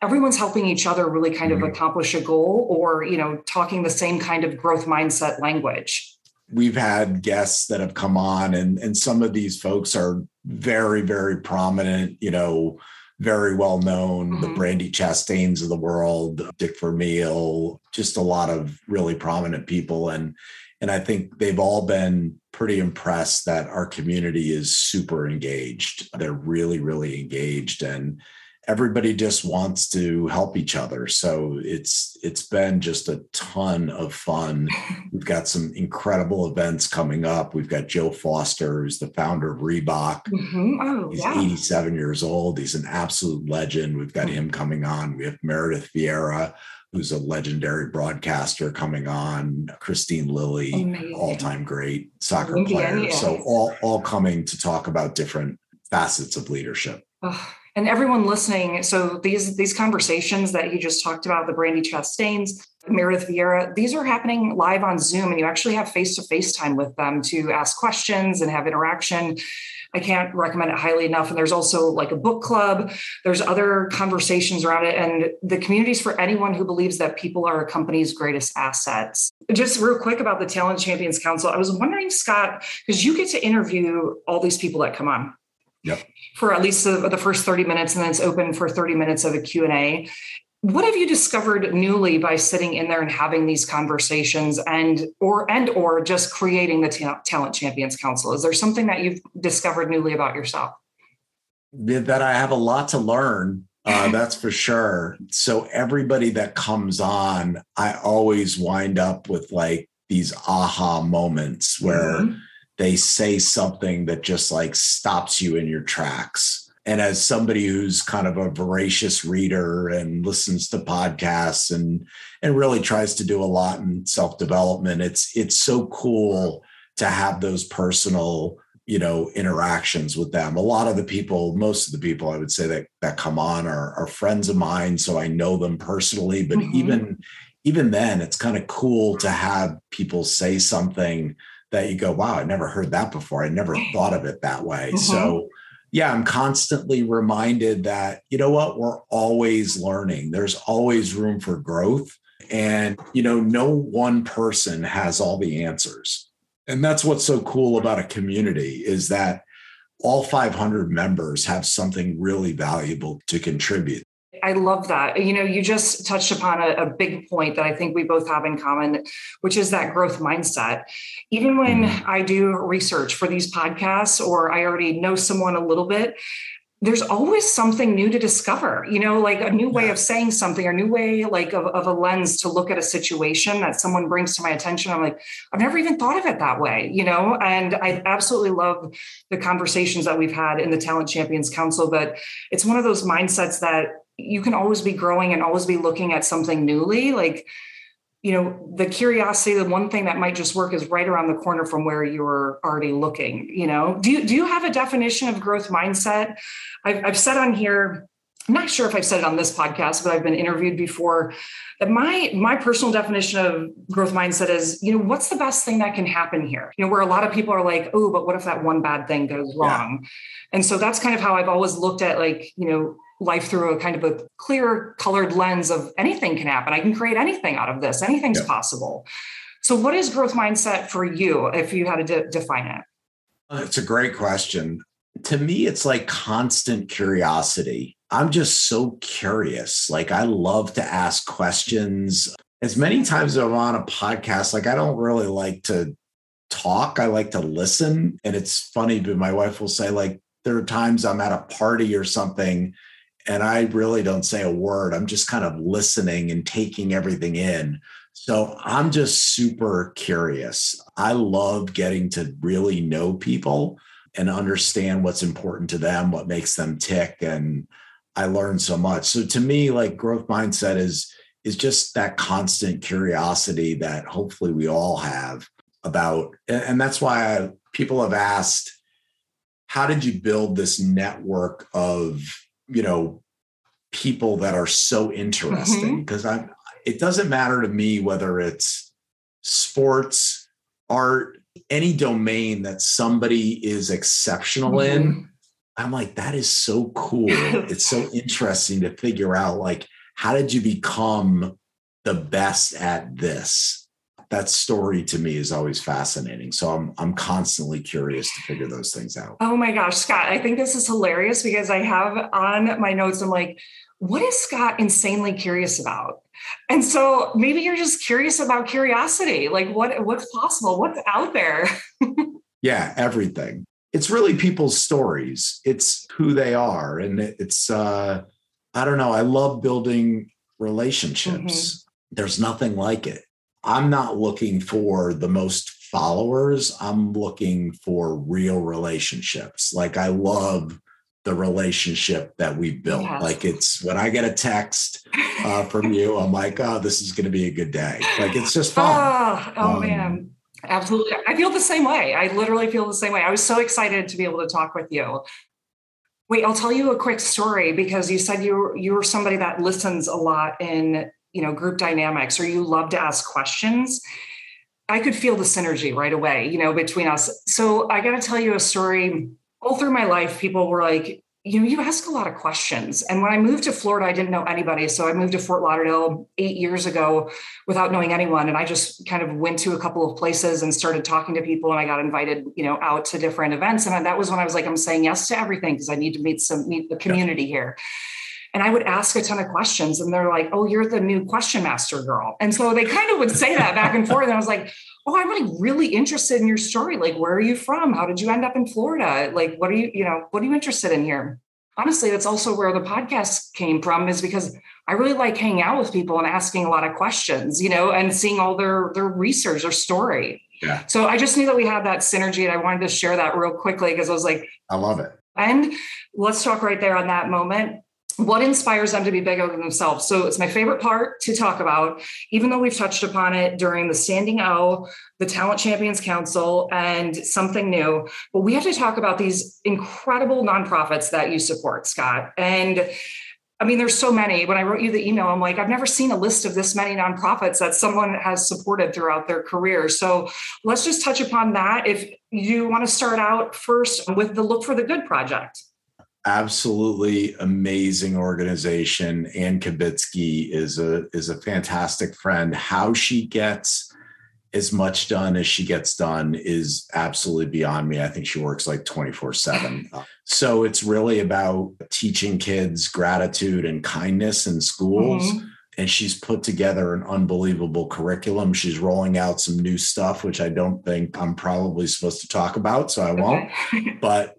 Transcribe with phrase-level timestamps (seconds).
[0.03, 1.65] everyone's helping each other really kind mm-hmm.
[1.65, 6.17] of accomplish a goal or you know talking the same kind of growth mindset language
[6.53, 11.03] we've had guests that have come on and and some of these folks are very
[11.03, 12.79] very prominent you know
[13.23, 14.41] very well known mm-hmm.
[14.41, 20.11] the Brandi chastains of the world dick vermeil just a lot of really prominent people
[20.11, 20.35] and
[20.83, 26.09] and I think they've all been pretty impressed that our community is super engaged.
[26.19, 28.21] They're really, really engaged and
[28.69, 31.07] everybody just wants to help each other.
[31.09, 34.69] So it's it's been just a ton of fun.
[35.13, 37.55] We've got some incredible events coming up.
[37.55, 40.25] We've got Joe Foster, who's the founder of Reebok.
[40.25, 40.81] Mm-hmm.
[40.81, 41.41] Oh, He's yeah.
[41.41, 42.59] 87 years old.
[42.59, 43.99] He's an absolute legend.
[43.99, 44.35] We've got mm-hmm.
[44.35, 45.17] him coming on.
[45.17, 46.55] We have Meredith Vieira,
[46.93, 53.11] who's a legendary broadcaster coming on, kristine Lilly, all-time great soccer Indiana, player.
[53.11, 55.59] So all all coming to talk about different
[55.91, 57.03] facets of leadership.
[57.23, 61.83] Oh, and everyone listening, so these these conversations that you just talked about, the brandi
[61.83, 66.77] Chastains, Meredith Vieira, these are happening live on Zoom, and you actually have face-to-face time
[66.77, 69.37] with them to ask questions and have interaction.
[69.95, 71.29] I can't recommend it highly enough.
[71.29, 72.93] And there's also like a book club,
[73.25, 74.95] there's other conversations around it.
[74.95, 79.31] And the communities for anyone who believes that people are a company's greatest assets.
[79.53, 83.29] Just real quick about the Talent Champions Council, I was wondering, Scott, because you get
[83.31, 85.35] to interview all these people that come on.
[85.85, 86.07] Yep.
[86.37, 89.25] For at least the, the, first 30 minutes, and then it's open for 30 minutes
[89.25, 90.09] of a Q&A
[90.63, 95.49] what have you discovered newly by sitting in there and having these conversations and or
[95.51, 99.91] and or just creating the ta- talent champions council is there something that you've discovered
[99.91, 100.73] newly about yourself
[101.73, 107.01] that i have a lot to learn uh, that's for sure so everybody that comes
[107.01, 112.39] on i always wind up with like these aha moments where mm-hmm.
[112.83, 116.69] They say something that just like stops you in your tracks.
[116.85, 122.05] And as somebody who's kind of a voracious reader and listens to podcasts and
[122.43, 126.65] and really tries to do a lot in self-development it's it's so cool
[126.97, 130.57] to have those personal you know interactions with them.
[130.57, 133.39] A lot of the people most of the people i would say that that come
[133.39, 136.45] on are, are friends of mine so i know them personally.
[136.45, 136.75] But mm-hmm.
[136.75, 137.19] even
[137.63, 141.37] even then it's kind of cool to have people say something
[141.73, 144.63] that you go wow i never heard that before i never thought of it that
[144.63, 144.97] way mm-hmm.
[144.99, 145.49] so
[145.93, 150.31] yeah, I'm constantly reminded that, you know what, we're always learning.
[150.31, 152.19] There's always room for growth.
[152.51, 156.31] And, you know, no one person has all the answers.
[156.67, 159.43] And that's what's so cool about a community is that
[160.01, 164.05] all 500 members have something really valuable to contribute.
[164.43, 165.25] I love that.
[165.25, 168.27] You know, you just touched upon a, a, big point that I think we both
[168.29, 169.05] have in common,
[169.41, 170.83] which is that growth mindset.
[171.31, 172.11] Even when mm-hmm.
[172.11, 176.17] I do research for these podcasts or I already know someone a little bit,
[176.83, 180.67] there's always something new to discover, you know, like a new way of saying something
[180.67, 184.09] or new way like of, of a lens to look at a situation that someone
[184.09, 184.91] brings to my attention.
[184.91, 185.21] I'm like,
[185.53, 188.93] I've never even thought of it that way, you know, and I absolutely love
[189.31, 192.19] the conversations that we've had in the Talent Champions Council, but
[192.51, 196.13] it's one of those mindsets that you can always be growing and always be looking
[196.13, 197.47] at something newly like
[198.23, 201.41] you know the curiosity the one thing that might just work is right around the
[201.41, 203.99] corner from where you're already looking you know?
[204.01, 206.37] Do you do you have a definition of growth mindset?
[206.85, 208.09] I've, I've said on here
[208.49, 211.33] i'm not sure if i've said it on this podcast but i've been interviewed before
[211.79, 215.79] that my my personal definition of growth mindset is you know what's the best thing
[215.79, 216.73] that can happen here?
[216.77, 218.83] You know where a lot of people are like oh but what if that one
[218.83, 220.01] bad thing goes wrong?
[220.03, 220.09] Yeah.
[220.55, 223.75] and so that's kind of how i've always looked at like you know life through
[223.75, 226.73] a kind of a clear colored lens of anything can happen.
[226.73, 228.03] I can create anything out of this.
[228.03, 228.47] Anything's yeah.
[228.47, 229.07] possible.
[229.63, 232.83] So, what is growth mindset for you if you had to de- define it?
[233.51, 234.81] Oh, it's a great question.
[235.25, 237.97] To me, it's like constant curiosity.
[238.11, 239.89] I'm just so curious.
[239.89, 242.35] Like, I love to ask questions.
[242.61, 245.97] As many times as I'm on a podcast, like, I don't really like to
[246.51, 248.19] talk, I like to listen.
[248.25, 251.43] And it's funny, but my wife will say, like, there are times I'm at a
[251.55, 252.75] party or something
[253.27, 254.95] and I really don't say a word.
[254.95, 257.81] I'm just kind of listening and taking everything in.
[258.13, 260.81] So I'm just super curious.
[260.97, 263.79] I love getting to really know people
[264.15, 267.17] and understand what's important to them, what makes them tick.
[267.21, 267.67] And
[268.15, 269.07] I learn so much.
[269.07, 271.13] So to me, like growth mindset is
[271.45, 275.49] is just that constant curiosity that hopefully we all have
[275.83, 276.37] about.
[276.47, 278.71] And that's why I, people have asked,
[279.67, 282.23] how did you build this network of
[282.69, 283.23] you know
[283.93, 286.47] people that are so interesting because mm-hmm.
[286.47, 286.53] i
[286.85, 288.93] it doesn't matter to me whether it's
[289.43, 290.49] sports
[290.89, 291.39] art
[291.69, 295.03] any domain that somebody is exceptional mm-hmm.
[295.03, 295.29] in
[295.77, 300.53] i'm like that is so cool it's so interesting to figure out like how did
[300.53, 301.59] you become
[302.05, 303.82] the best at this
[304.33, 306.53] that story to me is always fascinating.
[306.53, 309.37] So I'm I'm constantly curious to figure those things out.
[309.41, 313.21] Oh my gosh, Scott, I think this is hilarious because I have on my notes,
[313.21, 313.61] I'm like,
[313.99, 316.23] what is Scott insanely curious about?
[316.71, 319.51] And so maybe you're just curious about curiosity.
[319.51, 320.81] Like what what's possible?
[320.81, 321.69] What's out there?
[322.63, 323.67] yeah, everything.
[323.93, 325.61] It's really people's stories.
[325.67, 326.99] It's who they are.
[326.99, 328.23] And it's uh
[328.73, 329.13] I don't know.
[329.13, 331.53] I love building relationships.
[331.53, 332.15] Mm-hmm.
[332.15, 333.23] There's nothing like it
[333.65, 336.77] I'm not looking for the most followers.
[336.81, 339.73] I'm looking for real relationships.
[339.73, 340.81] Like I love
[341.25, 343.03] the relationship that we built.
[343.03, 343.23] Yes.
[343.23, 345.07] Like it's when I get a text
[345.45, 348.01] uh, from you, I'm like, oh, this is going to be a good day.
[348.19, 348.87] Like it's just fun.
[348.89, 350.31] Oh, oh um, man.
[350.65, 351.13] Absolutely.
[351.27, 352.15] I feel the same way.
[352.15, 353.23] I literally feel the same way.
[353.23, 355.23] I was so excited to be able to talk with you.
[356.29, 359.37] Wait, I'll tell you a quick story because you said you were, you were somebody
[359.37, 364.01] that listens a lot in you know group dynamics or you love to ask questions
[364.89, 367.43] i could feel the synergy right away you know between us.
[367.47, 369.31] So i got to tell you a story.
[369.61, 373.03] All through my life people were like you know you ask a lot of questions.
[373.03, 374.89] And when i moved to florida i didn't know anybody.
[374.89, 377.31] So i moved to fort lauderdale eight years ago
[377.67, 378.49] without knowing anyone.
[378.49, 381.43] And i just kind of went to a couple of places and started talking to
[381.43, 383.87] people and i got invited you know out to different events.
[383.87, 386.15] And that was when i was like i'm saying yes to everything because i need
[386.15, 387.55] to meet some meet the community yeah.
[387.57, 387.77] here
[388.55, 391.25] and I would ask a ton of questions, and they're like, "Oh, you're the new
[391.25, 394.25] question master girl." And so they kind of would say that back and forth.
[394.25, 394.71] And I was like,
[395.07, 396.97] "Oh, I'm like really interested in your story.
[396.97, 397.95] Like, where are you from?
[397.95, 399.31] How did you end up in Florida?
[399.35, 401.39] Like, what are you, you know, what are you interested in here?"
[401.79, 404.55] Honestly, that's also where the podcast came from, is because
[404.87, 407.93] I really like hanging out with people and asking a lot of questions, you know,
[407.93, 410.43] and seeing all their their research, their story.
[410.61, 410.85] Yeah.
[410.87, 413.35] So I just knew that we had that synergy, and I wanted to share that
[413.35, 415.11] real quickly because I was like, I love it.
[415.35, 415.73] And
[416.15, 417.82] let's talk right there on that moment
[418.17, 421.61] what inspires them to be bigger than themselves so it's my favorite part to talk
[421.61, 422.01] about
[422.31, 424.89] even though we've touched upon it during the standing o
[425.19, 430.45] the talent champions council and something new but we have to talk about these incredible
[430.45, 432.89] nonprofits that you support scott and
[433.63, 434.45] I mean, there's so many.
[434.45, 436.75] When I wrote you the email, I'm like, I've never seen a list of this
[436.75, 439.89] many nonprofits that someone has supported throughout their career.
[439.89, 440.29] So
[440.65, 441.87] let's just touch upon that.
[441.87, 445.63] If you want to start out first with the Look for the Good project
[446.25, 449.27] absolutely amazing organization.
[449.35, 452.55] Ann Kibitsky is a is a fantastic friend.
[452.55, 453.93] How she gets
[454.55, 458.03] as much done as she gets done is absolutely beyond me.
[458.03, 459.91] I think she works like 24 7.
[460.25, 465.25] So it's really about teaching kids gratitude and kindness in schools.
[465.25, 465.47] Mm-hmm.
[465.79, 468.53] And she's put together an unbelievable curriculum.
[468.53, 472.57] She's rolling out some new stuff, which I don't think I'm probably supposed to talk
[472.57, 472.91] about.
[472.91, 473.51] So I won't.
[473.73, 473.97] Okay.
[474.01, 474.37] but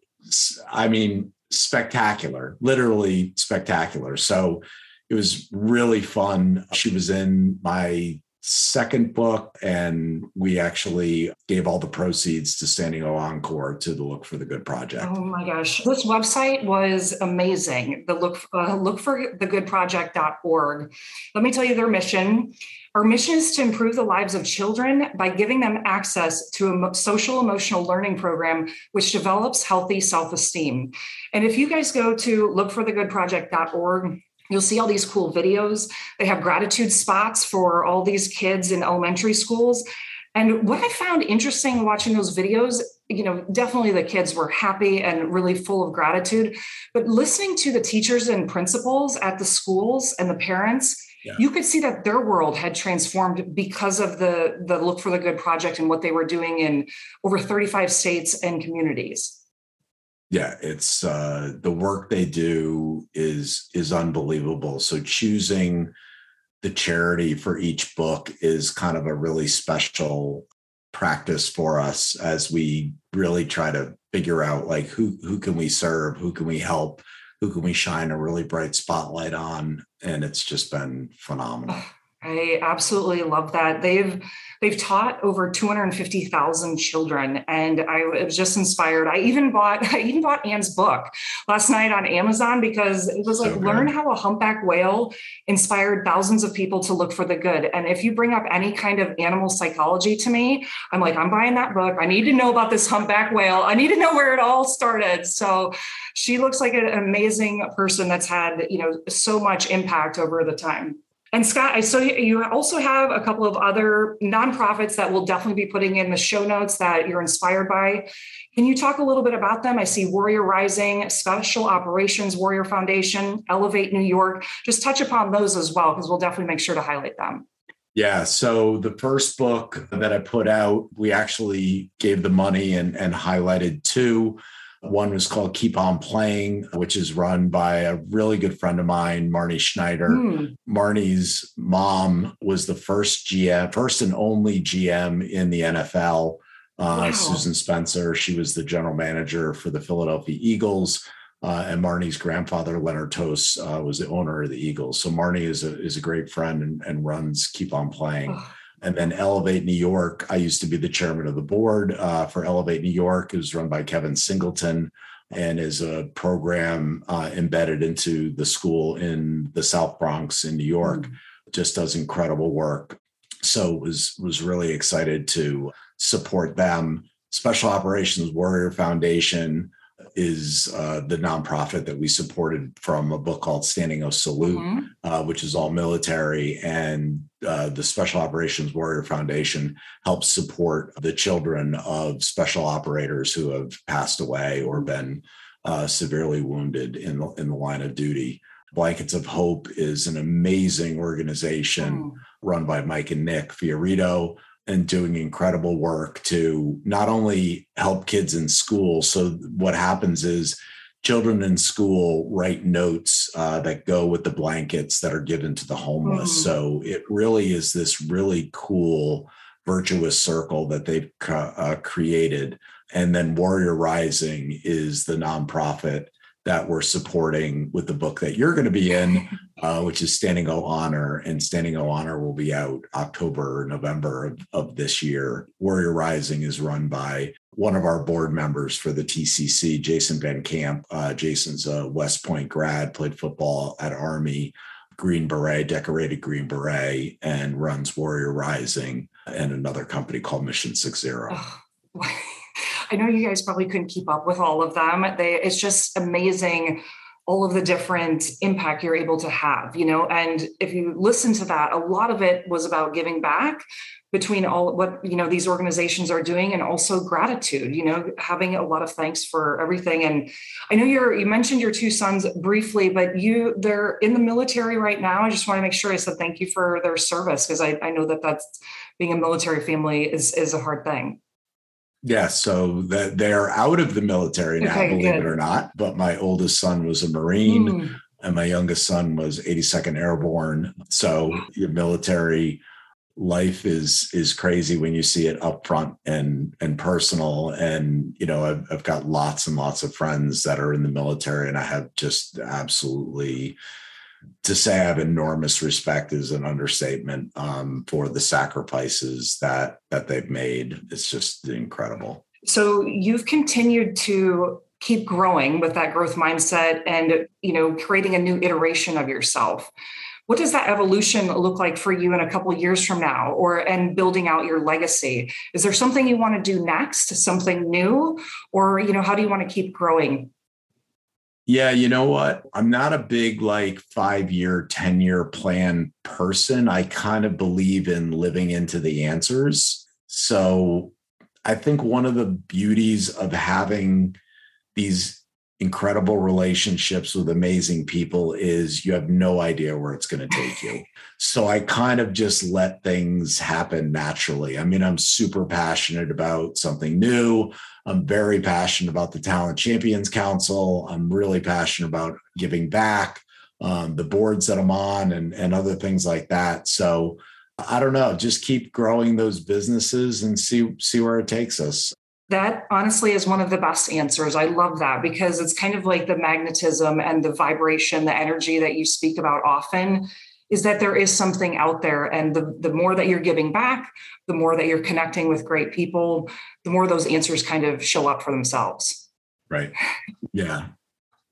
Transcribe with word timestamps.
I 0.71 0.89
mean, 0.89 1.33
spectacular, 1.57 2.57
literally 2.61 3.33
spectacular. 3.35 4.17
So 4.17 4.61
it 5.09 5.15
was 5.15 5.49
really 5.51 6.01
fun. 6.01 6.65
She 6.73 6.89
was 6.89 7.09
in 7.09 7.59
my 7.63 8.19
second 8.45 9.13
book, 9.13 9.57
and 9.61 10.25
we 10.35 10.59
actually 10.59 11.31
gave 11.47 11.65
all 11.65 11.79
the 11.79 11.87
proceeds 11.87 12.57
to 12.57 12.67
Standing 12.67 13.03
O 13.03 13.15
Encore 13.15 13.75
to 13.75 13.93
the 13.93 14.03
Look 14.03 14.25
for 14.25 14.37
the 14.37 14.45
Good 14.45 14.65
project. 14.65 15.05
Oh 15.07 15.23
my 15.23 15.45
gosh, 15.45 15.81
this 15.83 16.05
website 16.05 16.65
was 16.65 17.13
amazing. 17.21 18.03
The 18.05 18.13
look 18.13 18.41
uh, 18.53 18.75
look 18.75 18.99
for 18.99 19.33
the 19.39 19.45
good 19.45 19.65
project.org. 19.65 20.93
Let 21.33 21.43
me 21.43 21.51
tell 21.51 21.63
you 21.63 21.75
their 21.75 21.87
mission. 21.87 22.53
Our 22.95 23.03
mission 23.03 23.35
is 23.35 23.55
to 23.55 23.63
improve 23.63 23.95
the 23.95 24.03
lives 24.03 24.35
of 24.35 24.45
children 24.45 25.07
by 25.15 25.29
giving 25.29 25.59
them 25.59 25.81
access 25.83 26.49
to 26.51 26.85
a 26.85 26.93
social 26.93 27.39
emotional 27.39 27.83
learning 27.83 28.17
program 28.17 28.67
which 28.91 29.11
develops 29.11 29.63
healthy 29.63 29.99
self 29.99 30.31
esteem. 30.31 30.91
And 31.33 31.43
if 31.43 31.57
you 31.57 31.67
guys 31.67 31.91
go 31.91 32.15
to 32.15 32.47
lookforthegoodproject.org, 32.49 34.21
You'll 34.49 34.61
see 34.61 34.77
all 34.77 34.87
these 34.87 35.05
cool 35.05 35.33
videos. 35.33 35.89
They 36.19 36.25
have 36.25 36.43
gratitude 36.43 36.91
spots 36.91 37.45
for 37.45 37.85
all 37.85 38.03
these 38.03 38.27
kids 38.27 38.71
in 38.71 38.83
elementary 38.83 39.33
schools. 39.33 39.87
And 40.35 40.67
what 40.67 40.83
I 40.83 40.89
found 40.89 41.23
interesting 41.23 41.85
watching 41.85 42.13
those 42.13 42.35
videos, 42.35 42.81
you 43.07 43.23
know, 43.23 43.45
definitely 43.51 43.91
the 43.91 44.03
kids 44.03 44.35
were 44.35 44.49
happy 44.49 45.01
and 45.01 45.33
really 45.33 45.55
full 45.55 45.87
of 45.87 45.93
gratitude. 45.93 46.57
But 46.93 47.07
listening 47.07 47.55
to 47.57 47.71
the 47.71 47.81
teachers 47.81 48.27
and 48.27 48.49
principals 48.49 49.15
at 49.17 49.39
the 49.39 49.45
schools 49.45 50.13
and 50.19 50.29
the 50.29 50.35
parents, 50.35 51.01
yeah. 51.23 51.35
you 51.39 51.49
could 51.49 51.65
see 51.65 51.79
that 51.81 52.03
their 52.03 52.21
world 52.21 52.57
had 52.57 52.75
transformed 52.75 53.55
because 53.55 53.99
of 53.99 54.19
the, 54.19 54.63
the 54.65 54.77
Look 54.77 54.99
for 54.99 55.09
the 55.09 55.19
Good 55.19 55.37
project 55.37 55.79
and 55.79 55.89
what 55.89 56.01
they 56.01 56.11
were 56.11 56.25
doing 56.25 56.59
in 56.59 56.87
over 57.23 57.39
35 57.39 57.91
states 57.91 58.43
and 58.43 58.61
communities. 58.61 59.39
Yeah 60.29 60.55
it's 60.63 61.03
uh 61.03 61.53
the 61.61 61.71
work 61.71 62.09
they 62.09 62.25
do 62.25 63.07
is 63.13 63.69
is 63.73 63.93
unbelievable. 63.93 64.79
So 64.79 64.99
choosing 64.99 65.93
the 66.63 66.71
charity 66.71 67.35
for 67.35 67.59
each 67.59 67.95
book 67.95 68.31
is 68.41 68.71
kind 68.71 68.97
of 68.97 69.05
a 69.05 69.13
really 69.13 69.47
special 69.47 70.47
practice 70.91 71.49
for 71.49 71.79
us 71.79 72.15
as 72.15 72.49
we 72.49 72.93
really 73.13 73.45
try 73.45 73.69
to 73.71 73.95
figure 74.11 74.41
out 74.41 74.65
like 74.65 74.85
who 74.85 75.17
who 75.21 75.39
can 75.39 75.55
we 75.55 75.69
serve? 75.69 76.17
Who 76.17 76.31
can 76.31 76.47
we 76.47 76.59
help 76.59 77.01
who 77.43 77.51
can 77.51 77.61
we 77.61 77.73
shine 77.73 78.09
a 78.09 78.17
really 78.17 78.43
bright 78.43 78.73
spotlight 78.73 79.33
on? 79.33 79.85
And 80.01 80.23
it's 80.23 80.45
just 80.45 80.71
been 80.71 81.09
phenomenal 81.17 81.75
I 82.23 82.59
absolutely 82.61 83.23
love 83.23 83.51
that. 83.51 83.81
They've 83.81 84.23
they've 84.61 84.77
taught 84.77 85.21
over 85.23 85.49
250,000 85.51 86.77
children 86.77 87.43
and 87.49 87.81
I 87.81 88.05
was 88.05 88.37
just 88.37 88.55
inspired. 88.55 89.09
I 89.09 89.17
even 89.17 89.51
bought 89.51 89.83
I 89.93 89.99
even 89.99 90.21
bought 90.21 90.45
Anne's 90.45 90.73
book 90.73 91.13
last 91.47 91.69
night 91.69 91.91
on 91.91 92.05
Amazon 92.05 92.61
because 92.61 93.09
it 93.09 93.25
was 93.25 93.39
like 93.39 93.55
learn 93.57 93.87
how 93.87 94.09
a 94.11 94.15
humpback 94.15 94.65
whale 94.65 95.13
inspired 95.47 96.05
thousands 96.05 96.45
of 96.45 96.53
people 96.53 96.79
to 96.83 96.93
look 96.93 97.11
for 97.11 97.25
the 97.25 97.35
good. 97.35 97.65
And 97.73 97.85
if 97.87 98.03
you 98.03 98.15
bring 98.15 98.33
up 98.33 98.43
any 98.49 98.71
kind 98.71 98.99
of 98.99 99.13
animal 99.19 99.49
psychology 99.49 100.15
to 100.17 100.29
me, 100.29 100.65
I'm 100.93 101.01
like 101.01 101.17
I'm 101.17 101.29
buying 101.29 101.55
that 101.55 101.73
book. 101.73 101.97
I 101.99 102.05
need 102.05 102.23
to 102.23 102.33
know 102.33 102.49
about 102.49 102.69
this 102.69 102.87
humpback 102.87 103.33
whale. 103.33 103.63
I 103.63 103.73
need 103.73 103.89
to 103.89 103.97
know 103.97 104.13
where 104.13 104.33
it 104.33 104.39
all 104.39 104.63
started. 104.63 105.25
So 105.25 105.73
she 106.13 106.37
looks 106.37 106.61
like 106.61 106.73
an 106.73 106.87
amazing 106.87 107.67
person 107.75 108.07
that's 108.07 108.27
had, 108.27 108.67
you 108.69 108.77
know, 108.77 108.99
so 109.09 109.41
much 109.41 109.69
impact 109.69 110.17
over 110.17 110.45
the 110.45 110.55
time. 110.55 111.02
And 111.33 111.43
Scott, 111.43 111.71
I 111.73 111.81
saw 111.81 111.97
you 111.97 112.43
also 112.43 112.77
have 112.77 113.09
a 113.09 113.19
couple 113.19 113.47
of 113.47 113.57
other 113.57 114.17
nonprofits 114.21 114.95
that 114.97 115.11
we'll 115.11 115.25
definitely 115.25 115.65
be 115.65 115.71
putting 115.71 115.95
in 115.95 116.11
the 116.11 116.15
show 116.15 116.45
notes 116.45 116.77
that 116.77 117.07
you're 117.07 117.21
inspired 117.21 117.67
by. 117.67 118.07
Can 118.53 118.65
you 118.65 118.75
talk 118.77 118.99
a 118.99 119.03
little 119.03 119.23
bit 119.23 119.33
about 119.33 119.63
them? 119.63 119.79
I 119.79 119.83
see 119.83 120.05
Warrior 120.05 120.43
Rising, 120.43 121.09
Special 121.09 121.65
Operations 121.65 122.37
Warrior 122.37 122.65
Foundation, 122.65 123.43
Elevate 123.49 123.91
New 123.91 124.01
York. 124.01 124.45
Just 124.63 124.83
touch 124.83 125.01
upon 125.01 125.31
those 125.31 125.57
as 125.57 125.73
well, 125.73 125.95
because 125.95 126.07
we'll 126.07 126.19
definitely 126.19 126.53
make 126.53 126.59
sure 126.59 126.75
to 126.75 126.81
highlight 126.81 127.17
them. 127.17 127.47
Yeah. 127.95 128.25
So 128.25 128.77
the 128.77 128.95
first 128.97 129.35
book 129.37 129.87
that 129.89 130.13
I 130.13 130.19
put 130.19 130.47
out, 130.47 130.89
we 130.95 131.11
actually 131.11 131.91
gave 131.99 132.21
the 132.21 132.29
money 132.29 132.73
and, 132.73 132.95
and 132.95 133.11
highlighted 133.11 133.81
two. 133.81 134.39
One 134.83 135.11
was 135.11 135.27
called 135.27 135.53
Keep 135.53 135.77
On 135.77 135.97
Playing, 135.97 136.67
which 136.73 136.97
is 136.97 137.13
run 137.13 137.47
by 137.47 137.77
a 137.77 137.95
really 138.09 138.37
good 138.37 138.59
friend 138.59 138.81
of 138.81 138.85
mine, 138.85 139.31
Marnie 139.31 139.59
Schneider. 139.59 140.09
Mm. 140.09 140.57
Marnie's 140.67 141.53
mom 141.55 142.35
was 142.41 142.65
the 142.65 142.75
first 142.75 143.27
GM, 143.27 143.73
first 143.73 144.01
and 144.01 144.13
only 144.13 144.61
GM 144.61 145.27
in 145.29 145.49
the 145.49 145.61
NFL. 145.61 146.37
Uh, 146.77 146.99
wow. 147.05 147.11
Susan 147.11 147.53
Spencer, 147.53 148.13
she 148.13 148.37
was 148.37 148.53
the 148.53 148.63
general 148.63 148.93
manager 148.93 149.53
for 149.53 149.69
the 149.69 149.79
Philadelphia 149.79 150.37
Eagles. 150.39 151.07
Uh, 151.41 151.65
and 151.67 151.81
Marnie's 151.81 152.17
grandfather, 152.17 152.79
Leonard 152.79 153.11
Tose, 153.11 153.57
uh, 153.57 153.81
was 153.81 153.99
the 153.99 154.07
owner 154.07 154.43
of 154.43 154.49
the 154.49 154.59
Eagles. 154.59 154.99
So 154.99 155.09
Marnie 155.09 155.41
is 155.41 155.63
a 155.63 155.81
is 155.81 155.97
a 155.97 156.01
great 156.01 156.29
friend 156.29 156.61
and, 156.61 156.81
and 156.85 157.05
runs 157.05 157.47
Keep 157.47 157.73
On 157.73 157.89
Playing. 157.89 158.33
Oh 158.37 158.53
and 158.83 158.95
then 158.95 159.13
Elevate 159.13 159.65
New 159.65 159.73
York. 159.73 160.25
I 160.29 160.35
used 160.35 160.61
to 160.61 160.67
be 160.67 160.77
the 160.77 160.89
chairman 160.89 161.27
of 161.27 161.35
the 161.35 161.41
board 161.41 161.93
uh, 161.93 162.25
for 162.27 162.45
Elevate 162.45 162.81
New 162.81 162.91
York. 162.91 163.33
It 163.33 163.37
was 163.37 163.55
run 163.55 163.69
by 163.69 163.83
Kevin 163.83 164.15
Singleton 164.15 164.91
and 165.31 165.59
is 165.59 165.81
a 165.81 166.09
program 166.15 167.03
uh, 167.07 167.31
embedded 167.33 167.81
into 167.81 168.33
the 168.33 168.45
school 168.45 168.97
in 168.97 169.49
the 169.53 169.63
South 169.63 169.97
Bronx 169.99 170.43
in 170.43 170.57
New 170.57 170.65
York. 170.65 171.01
Mm-hmm. 171.01 171.13
Just 171.51 171.75
does 171.75 171.95
incredible 171.95 172.51
work. 172.51 172.99
So 173.41 173.73
was 173.73 174.15
was 174.19 174.41
really 174.41 174.71
excited 174.71 175.27
to 175.29 175.71
support 175.97 176.55
them. 176.55 177.03
Special 177.31 177.69
Operations 177.69 178.31
Warrior 178.31 178.71
Foundation 178.71 179.71
is 180.15 180.73
uh, 180.75 181.01
the 181.07 181.17
nonprofit 181.17 181.85
that 181.85 181.97
we 181.97 182.07
supported 182.07 182.77
from 182.79 183.11
a 183.11 183.17
book 183.17 183.41
called 183.41 183.65
Standing 183.65 184.03
O 184.03 184.09
Salute, 184.09 184.59
mm-hmm. 184.59 184.85
uh, 185.03 185.23
which 185.23 185.43
is 185.43 185.55
all 185.55 185.69
military. 185.69 186.59
And 186.63 187.27
uh, 187.45 187.69
the 187.69 187.83
Special 187.83 188.21
Operations 188.21 188.73
Warrior 188.73 189.03
Foundation 189.03 189.75
helps 190.05 190.27
support 190.27 190.93
the 191.01 191.13
children 191.13 191.75
of 191.75 192.23
special 192.23 192.65
operators 192.65 193.33
who 193.33 193.49
have 193.49 193.71
passed 193.87 194.19
away 194.21 194.61
or 194.63 194.81
been 194.81 195.23
uh, 195.65 195.87
severely 195.87 196.41
wounded 196.41 196.95
in 196.95 197.19
the, 197.19 197.29
in 197.37 197.49
the 197.49 197.55
line 197.55 197.81
of 197.81 197.95
duty. 197.95 198.41
Blankets 198.73 199.13
of 199.13 199.25
Hope 199.25 199.67
is 199.77 200.07
an 200.07 200.17
amazing 200.17 200.99
organization 200.99 202.03
mm. 202.03 202.11
run 202.41 202.65
by 202.65 202.81
Mike 202.81 203.11
and 203.11 203.23
Nick 203.23 203.49
Fiorito 203.49 204.37
and 204.67 204.87
doing 204.87 205.15
incredible 205.15 205.77
work 205.77 206.21
to 206.23 206.79
not 206.85 207.09
only 207.09 207.67
help 207.75 208.05
kids 208.05 208.33
in 208.33 208.47
school. 208.47 209.01
So, 209.01 209.31
what 209.57 209.75
happens 209.75 210.23
is 210.23 210.59
children 211.03 211.43
in 211.43 211.57
school 211.57 212.29
write 212.31 212.63
notes 212.63 213.29
uh, 213.35 213.59
that 213.61 213.85
go 213.85 214.05
with 214.07 214.23
the 214.23 214.29
blankets 214.29 215.01
that 215.01 215.13
are 215.13 215.21
given 215.21 215.53
to 215.55 215.67
the 215.67 215.75
homeless. 215.75 216.31
Mm. 216.31 216.43
So, 216.43 216.81
it 216.85 217.03
really 217.09 217.53
is 217.53 217.73
this 217.73 218.01
really 218.01 218.49
cool 218.53 219.29
virtuous 219.65 220.19
circle 220.19 220.67
that 220.67 220.85
they've 220.85 221.09
uh, 221.27 221.75
created. 221.83 222.59
And 222.93 223.15
then 223.15 223.35
Warrior 223.35 223.75
Rising 223.75 224.59
is 224.63 225.05
the 225.05 225.15
nonprofit 225.15 226.07
that 226.45 226.67
we're 226.67 226.81
supporting 226.81 227.69
with 227.71 227.87
the 227.87 227.93
book 227.93 228.19
that 228.19 228.37
you're 228.37 228.53
going 228.53 228.65
to 228.65 228.71
be 228.71 228.91
in, 228.91 229.27
uh, 229.61 229.81
which 229.81 230.01
is 230.01 230.15
Standing 230.15 230.49
O 230.49 230.63
Honor. 230.63 231.17
And 231.25 231.41
Standing 231.41 231.77
O 231.77 231.89
Honor 231.89 232.19
will 232.19 232.33
be 232.33 232.53
out 232.53 232.83
October, 232.93 233.65
November 233.67 234.25
of, 234.25 234.39
of 234.51 234.75
this 234.75 235.01
year. 235.01 235.47
Warrior 235.59 235.93
Rising 235.93 236.41
is 236.41 236.59
run 236.59 236.89
by 236.89 237.33
one 237.51 237.75
of 237.75 237.85
our 237.85 238.03
board 238.03 238.33
members 238.33 238.77
for 238.77 238.91
the 238.91 239.03
TCC, 239.03 239.79
Jason 239.79 240.19
Van 240.19 240.43
Camp. 240.43 240.85
Uh, 240.91 241.13
Jason's 241.13 241.67
a 241.67 241.87
West 241.87 242.25
Point 242.25 242.49
grad, 242.49 242.93
played 242.93 243.17
football 243.17 243.75
at 243.79 243.93
Army, 243.93 244.53
Green 244.97 245.27
Beret, 245.27 245.67
decorated 245.67 246.19
Green 246.19 246.47
Beret, 246.47 247.17
and 247.21 247.59
runs 247.59 247.95
Warrior 247.95 248.33
Rising 248.33 249.07
and 249.27 249.53
another 249.53 249.85
company 249.85 250.19
called 250.19 250.45
Mission 250.45 250.75
Six 250.75 250.99
Zero. 250.99 251.29
Oh, 251.31 251.61
I 252.93 252.95
know 252.95 253.07
you 253.07 253.27
guys 253.27 253.41
probably 253.41 253.65
couldn't 253.65 253.87
keep 253.87 254.07
up 254.07 254.27
with 254.27 254.37
all 254.37 254.61
of 254.61 254.75
them. 254.75 255.03
They, 255.17 255.33
it's 255.33 255.59
just 255.59 255.97
amazing 255.97 256.83
all 257.25 257.43
of 257.43 257.53
the 257.53 257.61
different 257.61 258.29
impact 258.41 258.83
you're 258.83 258.95
able 258.95 259.17
to 259.17 259.29
have, 259.29 259.75
you 259.75 259.85
know. 259.85 260.05
And 260.05 260.47
if 260.59 260.73
you 260.73 260.93
listen 260.95 261.33
to 261.33 261.45
that, 261.45 261.71
a 261.71 261.77
lot 261.77 262.11
of 262.11 262.21
it 262.21 262.47
was 262.47 262.65
about 262.65 262.93
giving 262.93 263.19
back 263.19 263.63
between 264.11 264.45
all 264.45 264.75
what 264.75 265.03
you 265.03 265.15
know 265.15 265.27
these 265.27 265.47
organizations 265.47 266.11
are 266.11 266.21
doing 266.21 266.53
and 266.53 266.61
also 266.61 267.03
gratitude 267.03 267.75
you 267.75 267.83
know 267.83 268.11
having 268.19 268.55
a 268.55 268.61
lot 268.61 268.83
of 268.83 268.91
thanks 268.91 269.25
for 269.25 269.59
everything 269.59 270.03
and 270.03 270.29
i 270.69 270.75
know 270.75 270.85
you're 270.85 271.15
you 271.15 271.25
mentioned 271.25 271.59
your 271.59 271.71
two 271.71 271.89
sons 271.89 272.27
briefly 272.41 272.89
but 272.89 273.17
you 273.17 273.55
they're 273.57 273.97
in 274.03 274.13
the 274.13 274.19
military 274.19 274.77
right 274.77 275.01
now 275.01 275.23
i 275.23 275.31
just 275.31 275.47
want 275.47 275.57
to 275.57 275.63
make 275.63 275.73
sure 275.73 275.91
i 275.91 275.95
said 275.95 276.15
thank 276.19 276.39
you 276.39 276.45
for 276.45 276.79
their 276.83 276.95
service 276.95 277.47
because 277.47 277.59
I, 277.59 277.79
I 277.81 277.89
know 277.89 278.05
that 278.05 278.21
that's 278.21 278.59
being 278.99 279.11
a 279.11 279.17
military 279.17 279.61
family 279.61 280.03
is 280.03 280.31
is 280.33 280.53
a 280.53 280.59
hard 280.59 280.85
thing 280.85 281.19
Yes, 282.03 282.41
so 282.41 282.81
that 282.83 283.17
they're 283.17 283.49
out 283.49 283.79
of 283.79 283.93
the 283.93 284.01
military 284.01 284.59
now, 284.59 284.71
okay, 284.71 284.89
believe 284.89 285.05
good. 285.05 285.15
it 285.15 285.25
or 285.25 285.37
not. 285.37 285.71
But 285.77 285.95
my 285.95 286.17
oldest 286.17 286.59
son 286.59 286.85
was 286.85 287.01
a 287.01 287.09
Marine, 287.09 287.67
mm. 287.69 287.95
and 288.21 288.35
my 288.35 288.43
youngest 288.43 288.85
son 288.85 289.15
was 289.15 289.39
82nd 289.39 289.97
Airborne. 289.97 290.73
So 290.89 291.33
your 291.53 291.69
military 291.69 292.61
life 293.15 293.63
is 293.65 294.09
is 294.11 294.33
crazy 294.33 294.75
when 294.75 294.93
you 294.93 295.03
see 295.03 295.27
it 295.27 295.41
up 295.41 295.65
front 295.65 295.95
and 296.05 296.53
and 296.59 296.77
personal. 296.77 297.51
And 297.51 298.13
you 298.19 298.25
know, 298.25 298.43
I've, 298.43 298.65
I've 298.69 298.83
got 298.83 299.05
lots 299.05 299.47
and 299.47 299.55
lots 299.55 299.81
of 299.81 299.95
friends 299.95 300.43
that 300.43 300.59
are 300.59 300.73
in 300.73 300.83
the 300.83 300.89
military, 300.89 301.47
and 301.47 301.57
I 301.57 301.63
have 301.63 301.93
just 301.95 302.37
absolutely 302.37 303.55
to 304.43 304.55
say 304.55 304.73
I 304.73 304.83
have 304.83 304.99
enormous 304.99 305.61
respect 305.61 306.11
is 306.11 306.31
an 306.31 306.45
understatement 306.45 307.31
um, 307.37 307.85
for 307.87 308.09
the 308.09 308.19
sacrifices 308.19 309.37
that 309.41 309.77
that 309.89 310.07
they've 310.07 310.29
made. 310.29 310.87
It's 310.91 311.09
just 311.09 311.47
incredible. 311.47 312.25
So 312.45 312.85
you've 312.85 313.25
continued 313.25 313.95
to 313.97 314.61
keep 314.81 315.05
growing 315.05 315.61
with 315.61 315.75
that 315.75 315.93
growth 315.93 316.15
mindset 316.15 316.81
and 316.85 317.27
you 317.41 317.53
know 317.53 317.73
creating 317.75 318.15
a 318.15 318.19
new 318.19 318.37
iteration 318.41 318.97
of 318.97 319.07
yourself. 319.07 319.71
What 320.25 320.37
does 320.37 320.53
that 320.53 320.69
evolution 320.69 321.27
look 321.27 321.59
like 321.59 321.77
for 321.77 321.91
you 321.91 322.13
in 322.13 322.21
a 322.21 322.29
couple 322.29 322.53
years 322.53 322.85
from 322.85 322.99
now 322.99 323.33
or 323.33 323.57
and 323.57 323.95
building 323.95 324.27
out 324.27 324.45
your 324.45 324.63
legacy? 324.63 325.33
Is 325.53 325.63
there 325.63 325.73
something 325.73 326.07
you 326.07 326.17
want 326.17 326.43
to 326.43 326.51
do 326.51 326.65
next? 326.65 327.15
Something 327.15 327.69
new? 327.69 328.19
Or 328.51 328.79
you 328.79 328.93
know 328.93 329.01
how 329.01 329.15
do 329.15 329.21
you 329.21 329.29
want 329.29 329.47
to 329.47 329.53
keep 329.53 329.73
growing 329.73 330.31
yeah, 331.45 331.71
you 331.71 331.89
know 331.89 332.05
what? 332.05 332.43
I'm 332.53 332.69
not 332.69 332.93
a 332.93 332.99
big 332.99 333.41
like 333.41 333.79
five 333.79 334.31
year, 334.31 334.65
10 334.69 335.01
year 335.01 335.25
plan 335.25 335.91
person. 336.03 336.69
I 336.69 336.83
kind 336.83 337.25
of 337.25 337.37
believe 337.37 337.87
in 337.87 338.11
living 338.11 338.51
into 338.51 338.79
the 338.79 339.03
answers. 339.03 339.85
So 340.07 340.93
I 341.43 341.55
think 341.55 341.83
one 341.83 342.05
of 342.05 342.15
the 342.15 342.25
beauties 342.25 343.09
of 343.09 343.33
having 343.33 344.15
these 344.75 345.22
incredible 345.63 346.17
relationships 346.17 347.15
with 347.15 347.29
amazing 347.29 347.85
people 347.85 348.33
is 348.33 348.85
you 348.85 348.93
have 348.93 349.09
no 349.09 349.39
idea 349.39 349.77
where 349.77 349.93
it's 349.93 350.05
going 350.05 350.27
to 350.27 350.35
take 350.35 350.61
you. 350.61 350.83
So 351.17 351.47
I 351.47 351.61
kind 351.61 351.99
of 352.01 352.11
just 352.11 352.43
let 352.43 352.83
things 352.83 353.39
happen 353.39 353.91
naturally. 353.91 354.59
I 354.59 354.65
mean, 354.65 354.83
I'm 354.83 354.97
super 354.97 355.45
passionate 355.45 356.11
about 356.11 356.57
something 356.57 356.99
new. 356.99 357.51
I'm 357.85 358.05
very 358.05 358.41
passionate 358.41 358.91
about 358.91 359.13
the 359.13 359.19
Talent 359.19 359.57
Champions 359.57 360.09
Council. 360.09 360.87
I'm 360.89 361.11
really 361.11 361.39
passionate 361.39 361.87
about 361.87 362.17
giving 362.37 362.69
back, 362.69 363.21
um, 363.61 363.95
the 363.95 364.03
boards 364.03 364.47
that 364.47 364.59
I'm 364.59 364.71
on, 364.71 365.13
and, 365.13 365.33
and 365.33 365.53
other 365.53 365.75
things 365.75 366.05
like 366.05 366.27
that. 366.27 366.67
So 366.67 367.17
I 367.57 367.79
don't 367.79 367.93
know, 367.93 368.15
just 368.15 368.43
keep 368.43 368.73
growing 368.73 369.15
those 369.15 369.39
businesses 369.39 370.23
and 370.23 370.37
see 370.37 370.75
see 370.79 370.99
where 370.99 371.19
it 371.19 371.27
takes 371.27 371.59
us. 371.59 371.93
That 372.29 372.65
honestly 372.71 373.11
is 373.11 373.27
one 373.27 373.41
of 373.41 373.49
the 373.49 373.57
best 373.57 373.91
answers. 373.91 374.35
I 374.35 374.45
love 374.45 374.79
that 374.79 375.01
because 375.01 375.39
it's 375.39 375.53
kind 375.53 375.75
of 375.75 375.85
like 375.85 376.07
the 376.07 376.17
magnetism 376.17 376.99
and 376.99 377.23
the 377.23 377.33
vibration, 377.33 378.05
the 378.05 378.15
energy 378.15 378.59
that 378.59 378.75
you 378.75 378.85
speak 378.85 379.17
about 379.17 379.43
often 379.45 380.09
is 380.49 380.63
that 380.63 380.79
there 380.79 380.95
is 380.95 381.11
something 381.11 381.57
out 381.57 381.81
there. 381.81 382.05
And 382.05 382.35
the, 382.35 382.55
the 382.59 382.73
more 382.73 382.95
that 382.95 383.07
you're 383.07 383.19
giving 383.19 383.51
back, 383.51 383.91
the 384.27 384.33
more 384.33 384.55
that 384.55 384.67
you're 384.67 384.83
connecting 384.83 385.27
with 385.27 385.45
great 385.45 385.73
people, 385.73 386.29
the 386.63 386.69
more 386.69 386.87
those 386.87 387.07
answers 387.07 387.43
kind 387.43 387.65
of 387.65 387.83
show 387.83 388.07
up 388.07 388.21
for 388.21 388.31
themselves. 388.31 389.09
Right. 389.49 389.73
Yeah. 390.31 390.67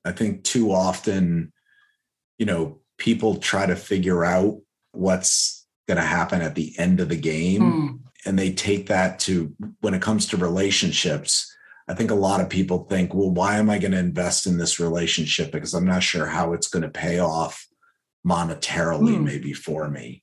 I 0.04 0.12
think 0.12 0.42
too 0.42 0.72
often, 0.72 1.52
you 2.38 2.46
know, 2.46 2.80
people 2.98 3.36
try 3.36 3.66
to 3.66 3.76
figure 3.76 4.24
out 4.24 4.60
what's 4.92 5.66
going 5.86 5.98
to 5.98 6.04
happen 6.04 6.42
at 6.42 6.54
the 6.54 6.74
end 6.78 7.00
of 7.00 7.08
the 7.08 7.16
game. 7.16 7.62
Mm. 7.62 7.98
And 8.24 8.38
they 8.38 8.52
take 8.52 8.86
that 8.86 9.18
to 9.20 9.54
when 9.80 9.94
it 9.94 10.02
comes 10.02 10.26
to 10.28 10.36
relationships. 10.36 11.54
I 11.88 11.94
think 11.94 12.10
a 12.10 12.16
lot 12.16 12.40
of 12.40 12.48
people 12.48 12.84
think, 12.84 13.12
well, 13.12 13.30
why 13.30 13.58
am 13.58 13.68
I 13.68 13.78
going 13.78 13.92
to 13.92 13.98
invest 13.98 14.46
in 14.46 14.58
this 14.58 14.78
relationship? 14.78 15.50
Because 15.50 15.74
I'm 15.74 15.86
not 15.86 16.02
sure 16.02 16.26
how 16.26 16.52
it's 16.52 16.68
going 16.68 16.84
to 16.84 16.88
pay 16.88 17.18
off 17.18 17.66
monetarily, 18.26 19.16
mm. 19.16 19.24
maybe 19.24 19.52
for 19.52 19.88
me. 19.88 20.22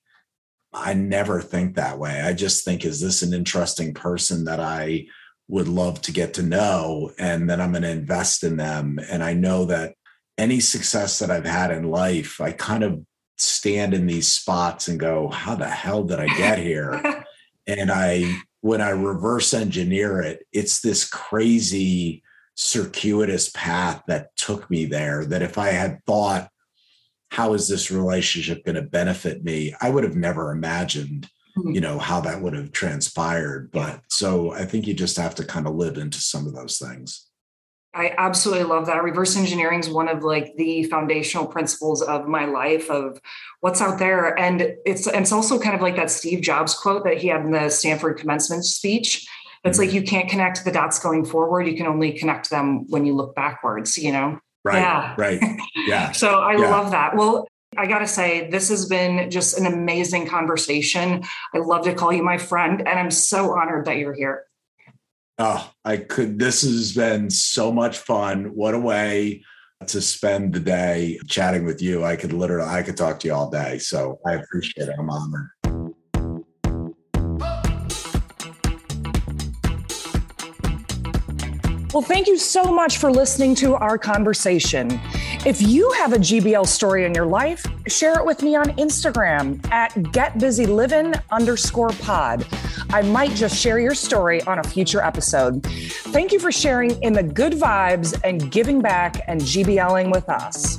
I 0.71 0.93
never 0.93 1.41
think 1.41 1.75
that 1.75 1.99
way. 1.99 2.21
I 2.21 2.33
just 2.33 2.63
think, 2.63 2.85
is 2.85 3.01
this 3.01 3.21
an 3.21 3.33
interesting 3.33 3.93
person 3.93 4.45
that 4.45 4.59
I 4.59 5.07
would 5.47 5.67
love 5.67 6.01
to 6.03 6.11
get 6.11 6.35
to 6.35 6.43
know? 6.43 7.11
And 7.17 7.49
then 7.49 7.59
I'm 7.59 7.71
going 7.71 7.83
to 7.83 7.89
invest 7.89 8.43
in 8.43 8.57
them. 8.57 8.99
And 9.09 9.23
I 9.23 9.33
know 9.33 9.65
that 9.65 9.95
any 10.37 10.59
success 10.59 11.19
that 11.19 11.31
I've 11.31 11.45
had 11.45 11.71
in 11.71 11.89
life, 11.89 12.39
I 12.39 12.51
kind 12.51 12.83
of 12.83 13.03
stand 13.37 13.93
in 13.93 14.05
these 14.05 14.27
spots 14.27 14.87
and 14.87 14.99
go, 14.99 15.27
how 15.29 15.55
the 15.55 15.67
hell 15.67 16.03
did 16.03 16.19
I 16.19 16.27
get 16.37 16.59
here? 16.59 17.01
and 17.70 17.91
I, 17.91 18.41
when 18.61 18.82
I 18.82 18.89
reverse 18.89 19.53
engineer 19.53 20.22
it, 20.22 20.45
it's 20.51 20.82
this 20.82 21.07
crazy 21.07 22.24
circuitous 22.55 23.49
path 23.51 24.03
that 24.07 24.36
took 24.36 24.70
me 24.70 24.86
there 24.86 25.26
that 25.26 25.41
if 25.41 25.57
I 25.57 25.70
had 25.70 26.03
thought, 26.05 26.49
how 27.32 27.53
is 27.53 27.67
this 27.67 27.91
relationship 27.91 28.65
going 28.65 28.76
to 28.76 28.82
benefit 28.82 29.43
me? 29.43 29.74
I 29.82 29.89
would 29.89 30.03
have 30.03 30.15
never 30.15 30.51
imagined, 30.51 31.30
mm-hmm. 31.57 31.72
you 31.72 31.80
know, 31.80 31.99
how 31.99 32.20
that 32.22 32.41
would 32.41 32.53
have 32.53 32.72
transpired. 32.72 33.70
But 33.72 34.01
so 34.09 34.51
I 34.51 34.65
think 34.65 34.88
you 34.88 34.93
just 34.93 35.17
have 35.17 35.36
to 35.36 35.45
kind 35.45 35.67
of 35.67 35.76
live 35.76 35.97
into 35.97 36.20
some 36.20 36.47
of 36.47 36.55
those 36.55 36.80
things. 36.80 37.28
I 37.93 38.13
absolutely 38.17 38.65
love 38.65 38.85
that. 38.85 39.03
Reverse 39.03 39.35
engineering 39.35 39.79
is 39.79 39.89
one 39.89 40.07
of 40.07 40.23
like 40.23 40.55
the 40.57 40.83
foundational 40.83 41.47
principles 41.47 42.01
of 42.01 42.27
my 42.27 42.45
life 42.45 42.89
of 42.89 43.19
what's 43.61 43.81
out 43.81 43.97
there. 43.97 44.37
And 44.37 44.75
it's 44.85 45.07
and 45.07 45.21
it's 45.21 45.31
also 45.31 45.59
kind 45.59 45.75
of 45.75 45.81
like 45.81 45.95
that 45.95 46.11
Steve 46.11 46.41
Jobs 46.41 46.75
quote 46.75 47.03
that 47.05 47.17
he 47.17 47.29
had 47.29 47.41
in 47.41 47.51
the 47.51 47.69
Stanford 47.69 48.17
commencement 48.17 48.65
speech. 48.65 49.27
It's 49.63 49.77
mm-hmm. 49.77 49.87
like 49.87 49.93
you 49.93 50.03
can't 50.03 50.29
connect 50.29 50.63
the 50.63 50.71
dots 50.71 50.99
going 50.99 51.25
forward. 51.25 51.67
You 51.67 51.75
can 51.75 51.87
only 51.87 52.13
connect 52.13 52.49
them 52.49 52.87
when 52.89 53.05
you 53.05 53.15
look 53.15 53.35
backwards, 53.35 53.97
you 53.97 54.11
know? 54.11 54.39
Right. 54.63 54.79
Yeah. 54.79 55.15
Right. 55.17 55.41
Yeah. 55.75 56.11
so 56.13 56.39
I 56.39 56.53
yeah. 56.53 56.69
love 56.69 56.91
that. 56.91 57.15
Well, 57.15 57.47
I 57.77 57.87
got 57.87 57.99
to 57.99 58.07
say, 58.07 58.49
this 58.49 58.69
has 58.69 58.87
been 58.87 59.29
just 59.29 59.57
an 59.57 59.65
amazing 59.65 60.27
conversation. 60.27 61.23
I 61.53 61.59
love 61.59 61.83
to 61.85 61.93
call 61.93 62.11
you 62.11 62.23
my 62.23 62.37
friend, 62.37 62.79
and 62.79 62.99
I'm 62.99 63.11
so 63.11 63.53
honored 63.53 63.85
that 63.85 63.97
you're 63.97 64.13
here. 64.13 64.45
Oh, 65.41 65.71
I 65.85 65.95
could. 65.95 66.37
This 66.37 66.63
has 66.63 66.93
been 66.93 67.29
so 67.29 67.71
much 67.71 67.97
fun. 67.97 68.53
What 68.55 68.73
a 68.73 68.79
way 68.79 69.41
to 69.87 70.01
spend 70.01 70.53
the 70.53 70.59
day 70.59 71.17
chatting 71.27 71.63
with 71.63 71.81
you. 71.81 72.03
I 72.03 72.17
could 72.17 72.33
literally, 72.33 72.67
I 72.69 72.83
could 72.83 72.97
talk 72.97 73.21
to 73.21 73.27
you 73.27 73.33
all 73.33 73.49
day. 73.49 73.77
So 73.77 74.19
I 74.27 74.33
appreciate 74.33 74.89
it. 74.89 74.95
I'm 74.99 75.09
honored. 75.09 75.88
Well, 81.91 82.03
thank 82.03 82.27
you 82.27 82.37
so 82.37 82.65
much 82.65 82.99
for 82.99 83.11
listening 83.11 83.55
to 83.55 83.73
our 83.73 83.97
conversation. 83.97 85.01
If 85.43 85.59
you 85.59 85.91
have 85.93 86.13
a 86.13 86.17
GBL 86.17 86.67
story 86.67 87.05
in 87.05 87.15
your 87.15 87.25
life, 87.25 87.65
share 87.87 88.19
it 88.19 88.25
with 88.25 88.43
me 88.43 88.55
on 88.55 88.65
Instagram 88.77 89.59
at 89.71 89.91
getbusyliving 89.95 91.19
underscore 91.31 91.89
pod. 91.89 92.45
I 92.91 93.01
might 93.01 93.31
just 93.31 93.59
share 93.59 93.79
your 93.79 93.95
story 93.95 94.43
on 94.43 94.59
a 94.59 94.63
future 94.63 95.01
episode. 95.01 95.63
Thank 95.63 96.31
you 96.31 96.37
for 96.37 96.51
sharing 96.51 96.91
in 97.01 97.13
the 97.13 97.23
good 97.23 97.53
vibes 97.53 98.19
and 98.23 98.51
giving 98.51 98.81
back 98.81 99.21
and 99.27 99.41
GBLing 99.41 100.11
with 100.11 100.29
us. 100.29 100.77